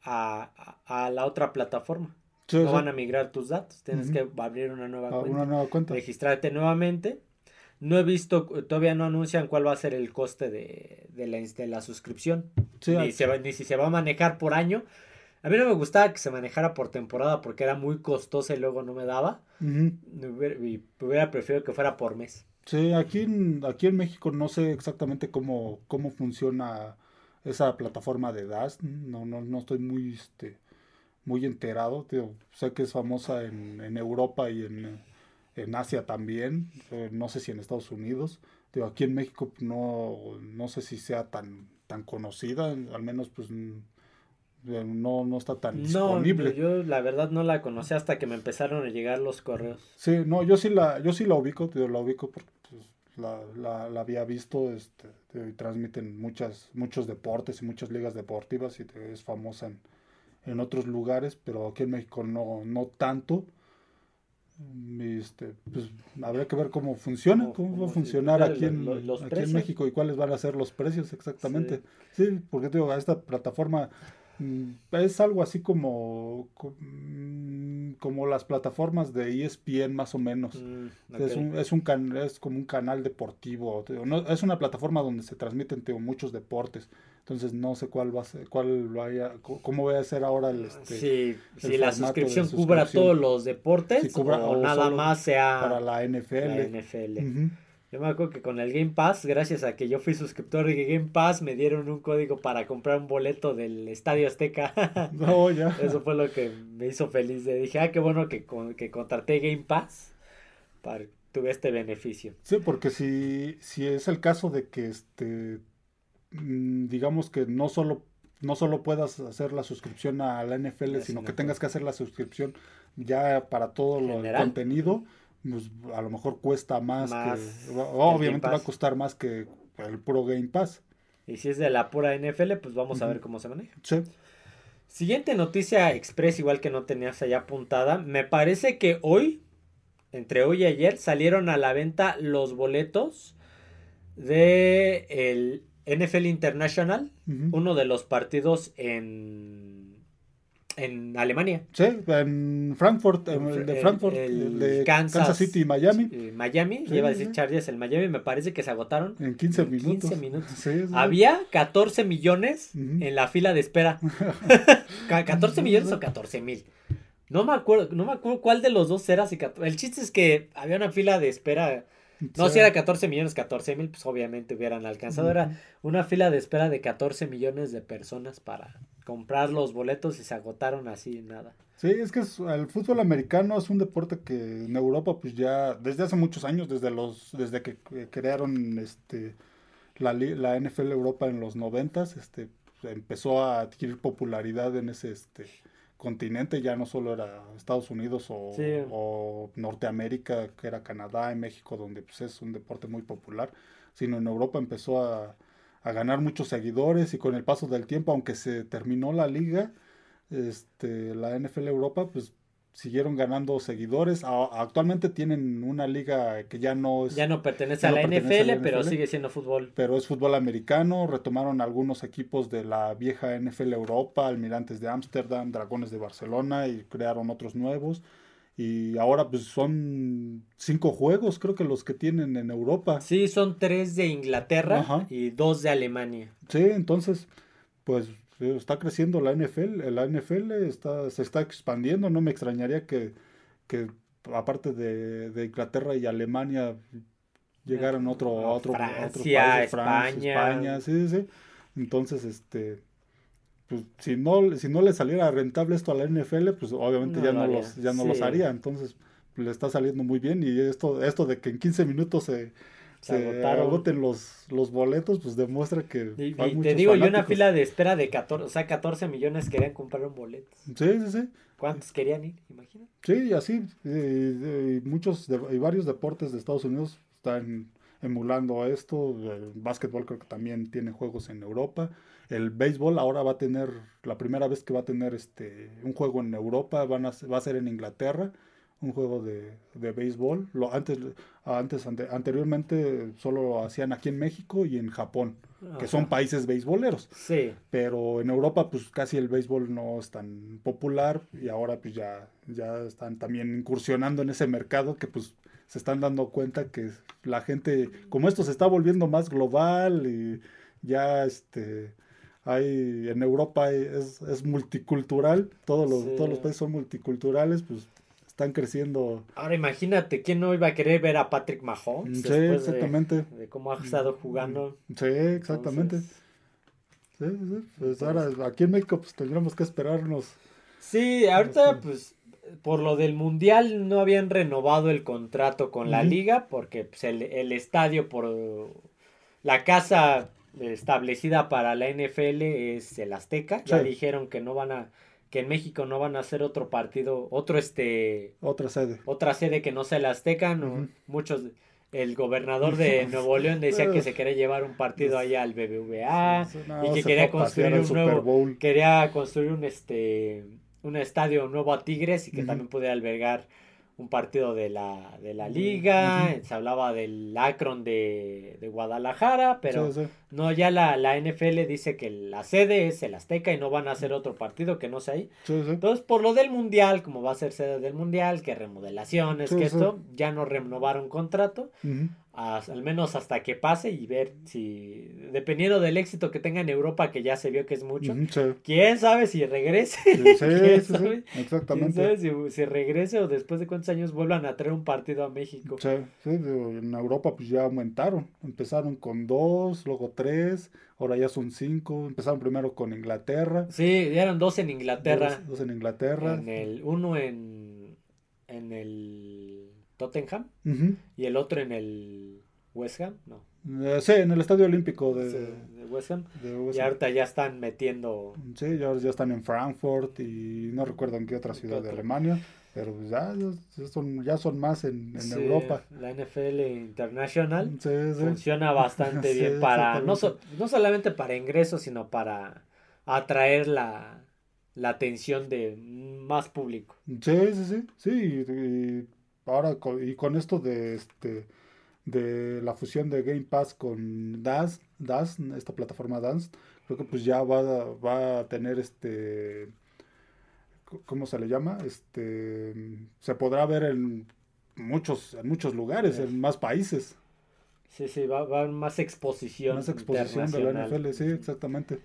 [0.02, 0.50] a,
[0.86, 2.14] a- a la otra plataforma.
[2.46, 2.72] Sí, No sí.
[2.74, 3.82] van a migrar tus datos.
[3.82, 5.30] Tienes que abrir una nueva Ah, cuenta.
[5.30, 5.94] una nueva cuenta.
[5.94, 7.18] registrarte nuevamente.
[7.80, 11.38] No he visto, todavía no anuncian cuál va a ser el coste de, de la,
[11.38, 12.50] de la suscripción.
[12.80, 14.84] Sí, ni, ah, se va- ni si se va a manejar por año.
[15.44, 18.58] A mí no me gustaba que se manejara por temporada porque era muy costosa y
[18.58, 19.42] luego no me daba.
[19.60, 22.46] Me hubiera, y hubiera preferido que fuera por mes.
[22.64, 26.96] Sí, aquí en, aquí en México no sé exactamente cómo, cómo funciona
[27.44, 28.82] esa plataforma de DAS.
[28.82, 30.56] No, no, no estoy muy, este,
[31.26, 32.04] muy enterado.
[32.04, 34.98] Tío, sé que es famosa en, en Europa y en,
[35.56, 36.70] en Asia también.
[36.90, 38.40] eh, no sé si en Estados Unidos.
[38.70, 42.70] Tío, aquí en México no, no sé si sea tan, tan conocida.
[42.70, 43.50] Al menos pues
[44.64, 46.54] no, no está tan No, disponible.
[46.54, 49.92] yo la verdad no la conocí hasta que me empezaron a llegar los correos.
[49.96, 52.82] Sí, no, yo sí la, yo sí la ubico, tío, la ubico porque pues,
[53.16, 58.14] la, la, la había visto, este, tío, y transmiten muchas, muchos deportes y muchas ligas
[58.14, 59.78] deportivas y tío, es famosa en,
[60.46, 63.44] en otros lugares, pero aquí en México no, no tanto.
[64.98, 65.90] Y, este, pues
[66.22, 69.52] habría que ver cómo funciona, Cómo- cómo, va a funcionar aquí, en, aquí en.
[69.52, 71.82] México y cuáles van a ser los precios exactamente.
[72.12, 74.23] Sí, porque digo, a esta plataforma Mm,
[74.92, 80.56] Es algo así como, co- mm, como las plataformas de ESPN más o menos.
[80.56, 83.84] Mm, Es, un, es, un can- es como un canal deportivo.
[84.04, 86.88] no- es una plataforma donde se transmiten te digo, muchos deportes.
[87.20, 90.66] Entonces no sé cuál va a ser, cuál vaya, cómo va a ser ahora el
[90.66, 91.36] este Si,
[91.68, 95.80] si la suscripción cubra todos los deportes Si cubra- o o nada más sea para
[95.80, 97.18] la la NFL.
[97.20, 97.50] Ujú.
[97.94, 100.84] Yo me acuerdo que con el Game Pass, gracias a que yo fui suscriptor de
[100.84, 104.74] Game Pass, me dieron un código para comprar un boleto del Estadio Azteca.
[105.12, 105.68] No, ya.
[105.80, 107.44] Eso fue lo que me hizo feliz.
[107.44, 110.12] Dije, ah, qué bueno que, que contraté Game Pass.
[110.82, 112.34] Para, tuve este beneficio.
[112.42, 115.60] Sí, porque si, si es el caso de que este
[116.32, 118.02] mm, digamos que no solo
[118.40, 121.82] no solo puedas hacer la suscripción a la NFL, sino sino que tengas que hacer
[121.82, 122.54] la suscripción
[122.96, 125.04] ya para todo lo, el contenido,
[125.48, 129.46] pues a lo mejor cuesta más, Más que obviamente va a costar más que
[129.78, 130.82] el puro Game Pass.
[131.26, 133.74] Y si es de la pura NFL, pues vamos a ver cómo se maneja.
[133.82, 134.02] Sí.
[134.88, 137.98] Siguiente noticia express, igual que no tenías allá apuntada.
[137.98, 139.42] Me parece que hoy,
[140.12, 143.34] entre hoy y ayer, salieron a la venta los boletos
[144.16, 149.93] de el NFL International, uno de los partidos en,
[150.76, 151.62] en Alemania.
[151.72, 156.84] Sí, en Frankfurt, en el de Frankfurt, el el de Kansas, City y Miami, Miami,
[156.88, 157.30] Sí, iba a decir.
[157.32, 159.14] Chargers, el Miami, me parece que se agotaron.
[159.20, 160.10] en 15 en minutos.
[160.10, 160.50] 15 minutos.
[160.56, 160.92] Sí, sí.
[160.94, 163.98] Había 14 millones en la fila de espera.
[165.08, 166.64] Ca- 14 millones o 14 mil.
[167.30, 169.26] No me acuerdo, no me acuerdo cuál de los dos era.
[169.26, 171.84] Si 14 el chiste es que había una fila de espera.
[172.36, 172.54] No, Sí.
[172.54, 175.30] si era 14 millones, 14 mil, pues obviamente hubieran alcanzado.
[175.30, 180.24] Era una fila de espera de 14 millones de personas para comprar los boletos y
[180.24, 181.54] se agotaron así, nada.
[181.76, 185.74] Sí, es que es- el fútbol americano es un deporte que en Europa pues ya
[185.74, 189.34] desde hace muchos años, desde los desde que eh, crearon este
[189.98, 192.48] la, la NFL Europa en los noventas, este
[192.84, 195.46] empezó a adquirir popularidad en ese este
[196.04, 198.84] continente, ya no solo era Estados Unidos o, Sí.
[198.90, 203.52] o Norteamérica, que era Canadá y México, donde pues es un deporte muy popular,
[203.94, 205.36] sino en Europa empezó a,
[205.82, 209.72] a ganar muchos seguidores y con el paso del tiempo, aunque se terminó la liga,
[210.30, 212.34] este, la NFL Europa, pues
[212.74, 214.22] siguieron ganando seguidores.
[214.24, 218.02] A- actualmente tienen una liga que ya no es, Ya no pertenece ya a la
[218.02, 219.72] pertenece a NFL, pero sigue siendo fútbol.
[219.74, 221.06] pero es fútbol americano.
[221.06, 226.84] Retomaron algunos equipos de la vieja NFL Europa, Almirantes de Ámsterdam, Dragones de Barcelona y
[226.88, 228.02] crearon otros nuevos.
[228.56, 233.00] Y ahora pues son cinco juegos, creo que los que tienen en Europa.
[233.00, 235.06] Sí, son tres de Inglaterra Ajá.
[235.10, 236.32] y dos de Alemania.
[236.48, 237.26] Sí, entonces,
[237.82, 243.14] pues está creciendo la NFL, la NFL está, se está expandiendo, no me extrañaría que,
[243.66, 243.88] que
[244.32, 246.76] aparte de, de Inglaterra y Alemania
[247.64, 250.80] llegaran otro, a otro, a otro Francia, país, Francia, España.
[250.80, 251.26] Sí, sí, sí.
[251.76, 252.82] Entonces, este,
[253.68, 257.24] pues si no, si no le saliera rentable esto a la NFL, pues obviamente No
[257.24, 258.96] ya no los, ya no los haría, entonces
[259.36, 262.52] le está saliendo muy bien y esto, esto de que en 15 minutos se,
[263.06, 267.24] Se agoten los, los boletos, pues demuestra que Y, hay y te digo, yo una
[267.24, 270.56] fila de espera de 14, o sea, 14 millones querían comprar un boleto.
[270.66, 271.28] Sí, sí, sí.
[271.58, 272.34] ¿Cuántos querían ir?
[272.50, 272.90] Imagínate.
[273.02, 273.62] Sí, y así.
[273.84, 273.88] Y,
[274.76, 277.70] y muchos de- y varios deportes de Estados Unidos están
[278.02, 279.16] emulando esto.
[279.32, 281.90] El básquetbol creo que también tiene juegos en Europa.
[282.28, 283.70] El béisbol ahora va a tener,
[284.02, 287.36] la primera vez que va a tener este un juego en Europa, van a, va
[287.38, 288.32] a ser en Inglaterra,
[288.84, 290.48] un juego de, de béisbol.
[290.52, 290.98] Lo, antes,
[291.44, 295.36] antes ante- anteriormente solo lo hacían aquí en México y en Japón,
[295.78, 297.08] que son países beisboleros.
[297.14, 297.52] Sí.
[297.70, 302.28] Pero en Europa, pues casi el béisbol no es tan popular y ahora pues ya,
[302.46, 305.34] ya están también incursionando en ese mercado que pues
[305.66, 306.90] se están dando cuenta que
[307.22, 310.40] la gente, como esto se está volviendo más global y
[310.86, 311.92] ya este
[312.46, 316.10] hay en Europa es, es multicultural, todos los, Sí.
[316.18, 317.88] todos los países son multiculturales, pues
[318.34, 319.22] están creciendo.
[319.36, 322.22] Ahora imagínate, ¿quién no iba a querer ver a Patrick Mahomes?
[322.22, 323.24] Sí, después de- exactamente.
[323.30, 324.76] De, cómo ha estado jugando.
[324.96, 325.96] Sí, exactamente.
[325.96, 326.20] Entonces,
[327.16, 327.64] Sí, sí, sí.
[327.78, 330.34] Pues ahora aquí en México pues tendremos que esperarnos.
[330.80, 332.16] Sí, ahorita pues
[332.62, 337.22] por lo del mundial no habían renovado el contrato con la liga porque pues, el,
[337.22, 338.34] el estadio por
[339.44, 340.28] la casa
[340.60, 342.42] establecida para la NFL
[342.76, 343.62] es el Azteca.
[343.64, 343.84] Ya Sí.
[343.90, 344.90] dijeron que no van a
[345.34, 349.00] que en México no van a hacer otro partido, otro este Otra sede.
[349.04, 351.42] otra sede que no sea el Azteca, no, muchos
[351.90, 356.44] el gobernador de Nuevo León decía que se quería llevar un partido allá al BBVA,
[356.44, 358.58] Sí, no, y que quería construir un nuevo- Bowl.
[358.58, 360.44] quería construir un este
[360.84, 363.46] un estadio nuevo a Tigres y que también pudiera albergar
[363.96, 369.92] un partido de la, de la liga, se hablaba del Akron de, de Guadalajara, pero
[369.92, 370.02] sí.
[370.34, 373.86] No, ya la, la NFL dice que la sede es el Azteca y no van
[373.86, 375.30] a hacer otro partido que no sea ahí.
[375.44, 375.70] Sí, sí.
[375.70, 379.56] Entonces, por lo del Mundial, como va a ser sede del Mundial, que remodelaciones, Sí,
[379.56, 381.70] que esto, ya no renovaron contrato,
[382.32, 387.12] al menos hasta que pase y ver si, dependiendo del éxito que tenga en Europa,
[387.12, 388.12] que ya se vio que es mucho,
[388.64, 390.00] quién sabe si regrese.
[390.04, 391.22] Sí, ¿Quién sabe?
[391.22, 391.92] ¿Quién exactamente.
[391.92, 395.30] sabe si, si regrese o después de cuántos años vuelvan a traer un partido a
[395.30, 395.76] México?
[396.24, 398.26] En Europa pues ya aumentaron.
[398.42, 400.23] Empezaron con dos, luego tres,
[400.98, 402.06] ahora ya son cinco.
[402.06, 403.66] Empezaron primero con Inglaterra.
[403.70, 405.36] Sí, eran dos en Inglaterra.
[405.40, 406.34] Dos, dos en Inglaterra.
[406.34, 407.96] En el, uno en,
[408.48, 410.96] en el Tottenham Ujú.
[411.16, 412.40] y el otro en el
[412.74, 413.14] West Ham.
[413.26, 413.40] No,
[413.86, 415.36] Eh, sí, en el Estadio Olímpico de, sí,
[415.76, 416.24] de West Ham.
[416.42, 416.84] de Y USA.
[416.84, 418.34] ahorita ya están metiendo.
[418.56, 421.90] Sí, ya, ya están en Frankfurt y no recuerdo en qué otra ciudad de?
[421.90, 422.38] Alemania,
[422.74, 423.34] pero pues ya,
[423.76, 425.82] ya son, ya son más en, en Sí, Europa.
[425.90, 428.24] La NFL International Sí, sí.
[428.24, 430.00] funciona bastante bien para.
[430.00, 432.64] No, so- no solamente para ingresos, sino para
[433.06, 434.24] atraer la,
[434.74, 436.96] la atención de más público.
[437.06, 439.08] Sí, sí, sí, sí, y, y
[439.44, 441.46] ahora con, y con esto de este
[442.06, 446.50] de la fusión de Game Pass con Dance, Dance, esta plataforma Dance,
[446.86, 447.62] creo que pues ya va,
[447.96, 449.70] va a tener este
[451.06, 451.78] ¿cómo se le llama?
[451.84, 452.74] Este
[453.20, 454.26] se podrá ver en
[454.76, 456.22] muchos en muchos lugares, Sí.
[456.22, 457.16] en más países,
[457.90, 459.76] Sí, sí, va, va a haber más exposición.
[459.76, 460.86] más exposición de la.
[460.88, 462.00] NFL, sí, exactamente.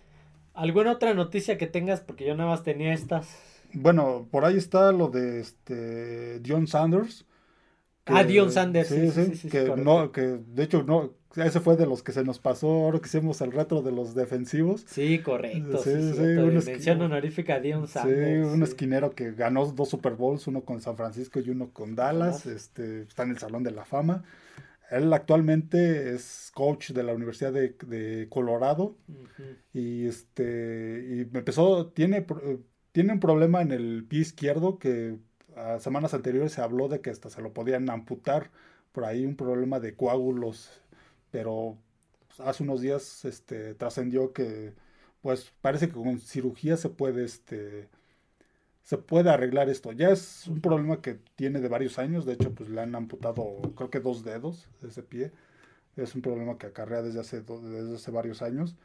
[0.54, 2.02] ¿Alguna otra noticia que tengas?
[2.02, 3.28] Porque yo nada más tenía estas.
[3.74, 7.26] Bueno, por ahí está lo de este Dion Sanders.
[8.12, 11.78] Ah, Dion Sanders, Sí, sí, sí, sí, que no, que de hecho no, ese fue
[11.78, 14.84] de los que se nos pasó ahora que hicimos el retro de los defensivos.
[14.88, 15.78] Sí, correcto.
[15.78, 18.48] Sí, Sí, un mención honorífica a Dion Sí, Sanders.
[18.48, 18.64] un sí.
[18.64, 23.04] esquinero que ganó dos Super Bowls, uno con San Francisco y uno con Dallas, este,
[23.04, 24.24] está en el Salón de la Fama.
[24.92, 28.98] Él actualmente es coach de la Universidad de, de Colorado
[29.74, 32.60] y este y empezó tiene eh,
[32.92, 35.18] tiene un problema en el pie izquierdo que
[35.60, 38.52] a semanas anteriores se habló de que hasta se lo podían amputar
[38.92, 40.70] por ahí un problema de coágulos
[41.32, 41.78] pero
[42.28, 44.74] pues, hace unos días este trascendió que
[45.22, 47.90] pues parece que con cirugía se puede este
[48.84, 52.54] se puede arreglar esto ya es un problema que tiene de varios años de hecho
[52.54, 55.32] pues le han amputado creo que dos dedos de ese pie
[56.04, 58.76] es un problema que acarrea desde hace, desde hace varios años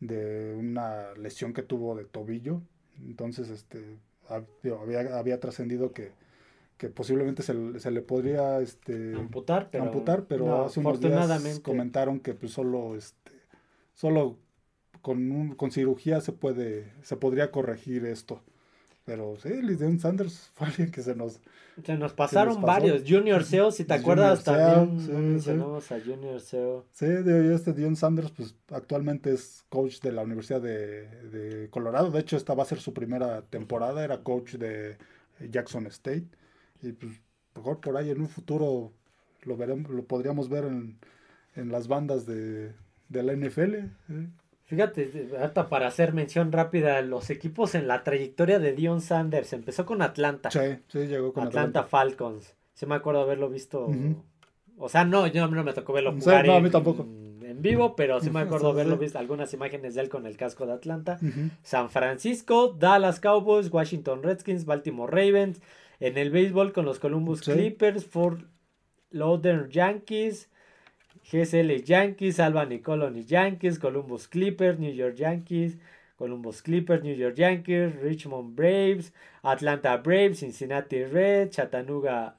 [0.00, 2.62] de una lesión que tuvo de tobillo.
[2.98, 3.98] Entonces, este,
[4.34, 6.12] había, había trascendido que,
[6.78, 9.84] que posiblemente se, le- se le podría este, Amputar, pero.
[9.84, 11.28] amputar, pero no, hace unos días
[11.60, 13.32] comentaron que pues solo, este,
[13.94, 14.38] solo
[15.00, 18.42] con, un, con cirugía se puede, se podría corregir esto.
[19.04, 21.40] Pero sí, Lidion Sanders fue alguien que se nos...
[21.84, 22.66] Se nos pasaron pasó.
[22.66, 23.02] varios.
[23.06, 25.24] Junior Seo, si te acuerdas, también sí, no sí.
[25.24, 26.86] mencionamos a Junior Seo.
[26.92, 32.10] Sí, y este Dion Sanders, pues actualmente es coach de la Universidad de, de Colorado.
[32.10, 34.04] De hecho, esta va a ser su primera temporada.
[34.04, 34.98] Era coach de
[35.50, 36.28] Jackson State.
[36.82, 37.20] Y pues,
[37.56, 38.92] mejor por ahí en un futuro
[39.44, 40.98] lo veremos, lo podríamos ver en,
[41.56, 42.72] en las bandas de,
[43.08, 43.74] de la NFL.
[43.74, 44.28] ¿eh?
[44.74, 49.52] Fíjate, ahorita para hacer mención rápida, los equipos en la trayectoria de Dion Sanders.
[49.52, 50.50] Empezó con Atlanta.
[50.50, 51.84] Sí, sí, llegó con Atlanta, Atlanta.
[51.90, 52.54] Falcons.
[52.72, 53.90] Sí me acuerdo haberlo visto.
[54.78, 57.02] O sea, no, yo no me tocó verlo Sí, jugar no, a en, mí tampoco.
[57.02, 60.64] en vivo, pero sí me acuerdo haberlo visto, algunas imágenes de él con el casco
[60.66, 61.18] de Atlanta.
[61.62, 65.60] San Francisco, Dallas Cowboys, Washington Redskins, Baltimore Ravens.
[66.00, 67.52] En el béisbol con los Columbus Sí.
[67.52, 68.40] Clippers, Fort
[69.10, 70.48] Lauderdale Yankees,
[71.30, 75.76] GSL Yankees, Albany Colony Yankees, Columbus Clippers, New York Yankees,
[76.18, 79.12] Columbus Clippers, New York Yankees, Richmond Braves,
[79.42, 82.34] Atlanta Braves, Cincinnati Reds, Chattanooga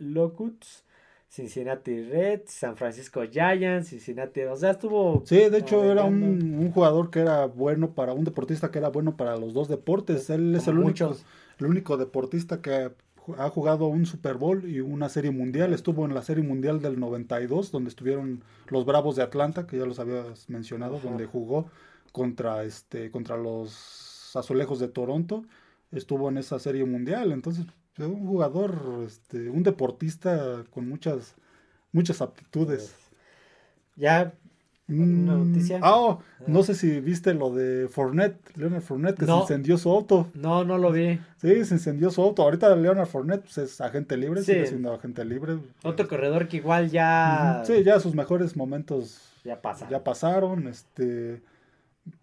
[0.00, 0.82] Locusts,
[1.28, 6.72] Cincinnati Reds, San Francisco Giants, Cincinnati, o sea, estuvo Sí, de hecho era un, un
[6.72, 10.30] jugador que era bueno para, un deportista que era bueno para los dos deportes.
[10.30, 11.16] Él es el único,
[11.58, 12.92] el único deportista que
[13.36, 15.72] ha jugado un Super Bowl y una Serie Mundial.
[15.72, 19.84] Estuvo en la Serie Mundial del 92, donde estuvieron los Bravos de Atlanta, que ya
[19.86, 21.08] los habías mencionado, Ajá.
[21.08, 21.70] donde jugó
[22.12, 25.44] contra, este, contra los Azulejos de Toronto.
[25.90, 27.32] Estuvo en esa Serie Mundial.
[27.32, 27.66] Entonces,
[27.98, 31.34] un jugador, este, un deportista con muchas,
[31.92, 32.94] muchas aptitudes.
[33.96, 34.34] Ya
[34.88, 35.80] ¿Una Mm, noticia?
[35.82, 39.36] ah, oh, no sé si viste lo de Fournette, Leonard Fournette, que No.
[39.38, 40.30] se incendió su auto.
[40.34, 41.20] No, no lo vi.
[41.36, 42.42] Sí, se incendió su auto.
[42.42, 44.52] Ahorita Leonard Fournette pues, es agente libre, Sí.
[44.52, 45.58] sigue siendo agente libre.
[45.84, 47.62] Otro corredor que igual ya.
[47.66, 49.86] Sí, ya sus mejores momentos ya pasa.
[49.90, 50.68] ya pasaron.
[50.68, 51.42] Este,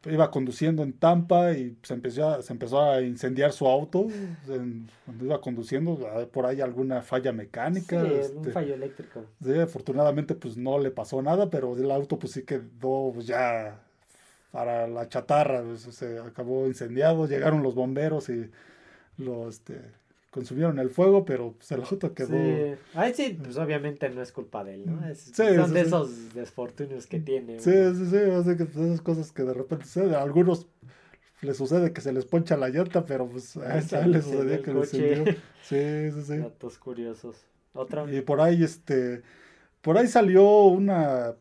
[0.06, 4.08] iba conduciendo en Tampa y se empezó a, se empezó a incendiar su auto
[4.48, 8.02] en- cuando iba conduciendo, ah, por ahí alguna falla mecánica.
[8.02, 9.26] Sí, un este, fallo eléctrico.
[9.44, 13.80] sí, afortunadamente pues no le pasó nada, pero el auto pues sí quedó pues, ya
[14.52, 18.50] para la chatarra, pues, se acabó incendiado, llegaron los bomberos y
[19.18, 19.82] lo este,
[20.36, 22.28] consumieron el fuego, pero pues, el auto quedó...
[22.28, 22.76] Sí.
[22.94, 25.08] Ahí sí, pues obviamente no es culpa de él, ¿no?
[25.08, 27.58] Es- Sí, son sí, de esos desfortunios que tiene.
[27.62, 28.10] Sí, sí, sí,
[28.44, 30.16] sea que pues, esas cosas que de repente suceden.
[30.16, 30.68] A algunos
[31.42, 34.22] les sucede que se les poncha la llanta, pero pues a Se a él le
[34.22, 34.86] sucedió que le.
[35.64, 36.38] Sí, sí, sí.
[36.40, 37.38] Datos curiosos.
[37.74, 38.06] Otra.
[38.12, 39.22] Y por ahí, este,
[39.82, 41.36] por ahí salió una,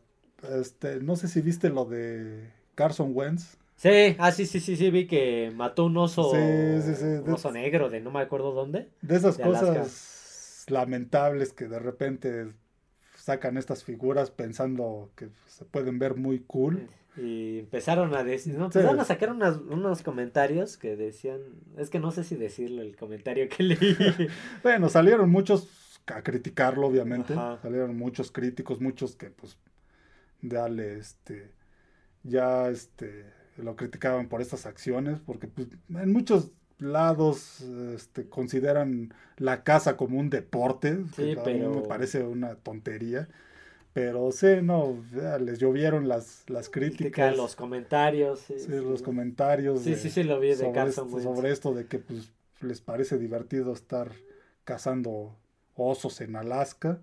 [0.57, 3.57] este, no sé si viste lo de Carson Wentz.
[3.75, 7.33] Sí, ah, sí, sí, sí, sí, vi que mató un oso, Sí, sí, sí, un
[7.33, 8.89] oso negro de no me acuerdo dónde.
[9.01, 12.47] De esas De cosas lamentables que de repente
[13.17, 16.87] sacan estas figuras pensando que se pueden ver muy cool.
[17.17, 18.77] Y empezaron a decir, no, Sí.
[18.79, 21.39] empezaron a sacar unas- unos comentarios que decían,
[21.77, 23.77] es que no sé si decirlo el comentario que leí.
[24.63, 27.33] Bueno, salieron muchos a criticarlo, obviamente.
[27.33, 27.59] Ajá.
[27.61, 29.57] Salieron muchos críticos, muchos que, pues,
[30.41, 31.51] dale, este,
[32.23, 33.25] ya, este,
[33.57, 37.61] lo criticaban por estas acciones, porque, pues, en muchos lados,
[37.93, 42.55] este, consideran la caza como un deporte, que Sí, a mí me pero- parece una
[42.55, 43.27] tontería.
[43.93, 48.39] Pero sí, no, ya les llovieron las, las Critica críticas, los comentarios.
[48.41, 48.71] Sí, sí, sí.
[48.73, 49.79] los comentarios.
[49.83, 51.23] Sí, de- sí, sí, lo vi de sobre, Carson esto, Wentz.
[51.35, 52.29] sobre esto de que pues
[52.59, 54.11] les parece divertido estar
[54.65, 55.37] cazando
[55.75, 56.99] osos en Alaska.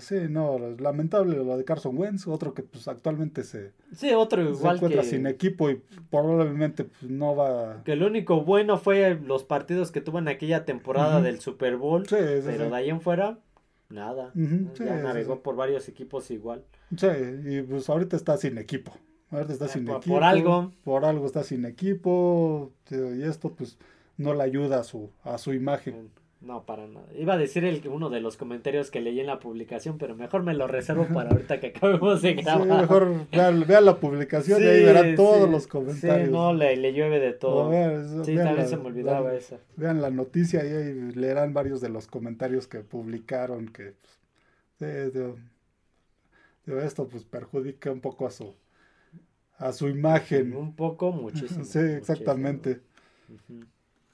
[0.00, 4.50] Sí, no, lamentable lo de Carson Wentz, otro que pues actualmente se, Sí, otro se
[4.58, 7.82] igual encuentra que, sin equipo y probablemente pues, no va...
[7.84, 12.06] que lo único bueno fue los partidos que tuvo en aquella temporada del Super Bowl.
[12.06, 13.38] Sí, sí, pero de ahí en fuera,
[13.90, 14.32] nada.
[14.34, 16.64] Ya navegó por varios equipos igual.
[16.96, 17.06] Sí,
[17.44, 18.92] y pues ahorita está sin equipo.
[19.30, 20.14] Ahorita está Eh, sin por- equipo.
[20.14, 20.72] por algo.
[20.84, 22.72] Por algo está sin equipo.
[22.90, 23.76] Y esto pues
[24.16, 26.10] no le ayuda a su, a su imagen.
[26.40, 27.06] No, para nada.
[27.18, 30.42] Iba a decir el, uno de los comentarios que leí en la publicación, pero mejor
[30.42, 32.80] me lo reservo para ahorita que acabemos de Sí, grabar.
[32.82, 36.26] mejor vean, vean la publicación y ahí verán todos sí, los comentarios.
[36.28, 37.70] Sí, no, le, le llueve de todo.
[37.70, 39.58] vean, Sí, vean se me olvidaba la- eso.
[39.76, 43.94] Vean la noticia y ahí leerán varios de los comentarios que publicaron que
[44.78, 45.36] pues, digo,
[46.66, 48.54] digo, esto pues perjudica un poco a su
[49.58, 50.54] a su imagen.
[50.54, 51.64] Un poco, muchísimo.
[51.64, 52.80] Sí, exactamente.
[53.26, 53.66] muchísimo.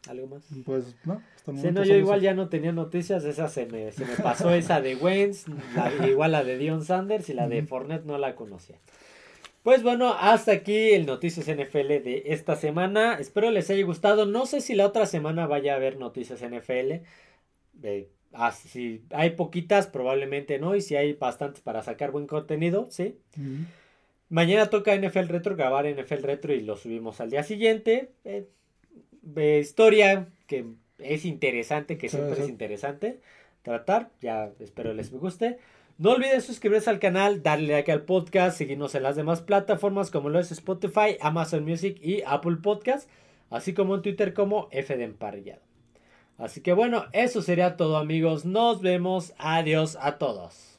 [0.09, 0.43] ¿Algo más?
[0.65, 2.25] Pues no, hasta el Sí, no, yo igual eso.
[2.25, 5.47] ya no tenía noticias, esa se me, se me pasó esa de Wentz,
[5.77, 7.69] la- igual la de Dion Sanders y la de Ujú.
[7.69, 8.77] Fournette no la conocía.
[9.63, 13.15] Pues bueno, hasta aquí el Noticias NFL de esta semana.
[13.21, 14.27] Espero les haya gustado.
[14.27, 17.03] No sé si la otra semana vaya a haber Noticias NFL.
[17.85, 20.75] Eh, ah, si hay poquitas, probablemente no.
[20.75, 23.17] Y si hay bastantes para sacar buen contenido, sí.
[24.29, 28.11] Mañana toca NFL Retro, grabar NFL Retro y lo subimos al día siguiente.
[28.25, 28.49] Eh,
[29.37, 30.67] eh, historia que
[30.99, 32.43] es interesante, que siempre sí.
[32.43, 33.21] es interesante
[33.63, 34.11] tratar.
[34.21, 35.59] Ya espero les guste.
[35.99, 40.31] No olviden suscribirse al canal, darle like al podcast, seguirnos en las demás plataformas como
[40.31, 43.09] lo es Spotify, Amazon Music y Apple Podcast,
[43.51, 45.61] así como en Twitter como F de Emparrillado.
[46.39, 48.45] Así que bueno, eso sería todo amigos.
[48.45, 49.33] Nos vemos.
[49.39, 50.72] Adiós a todos.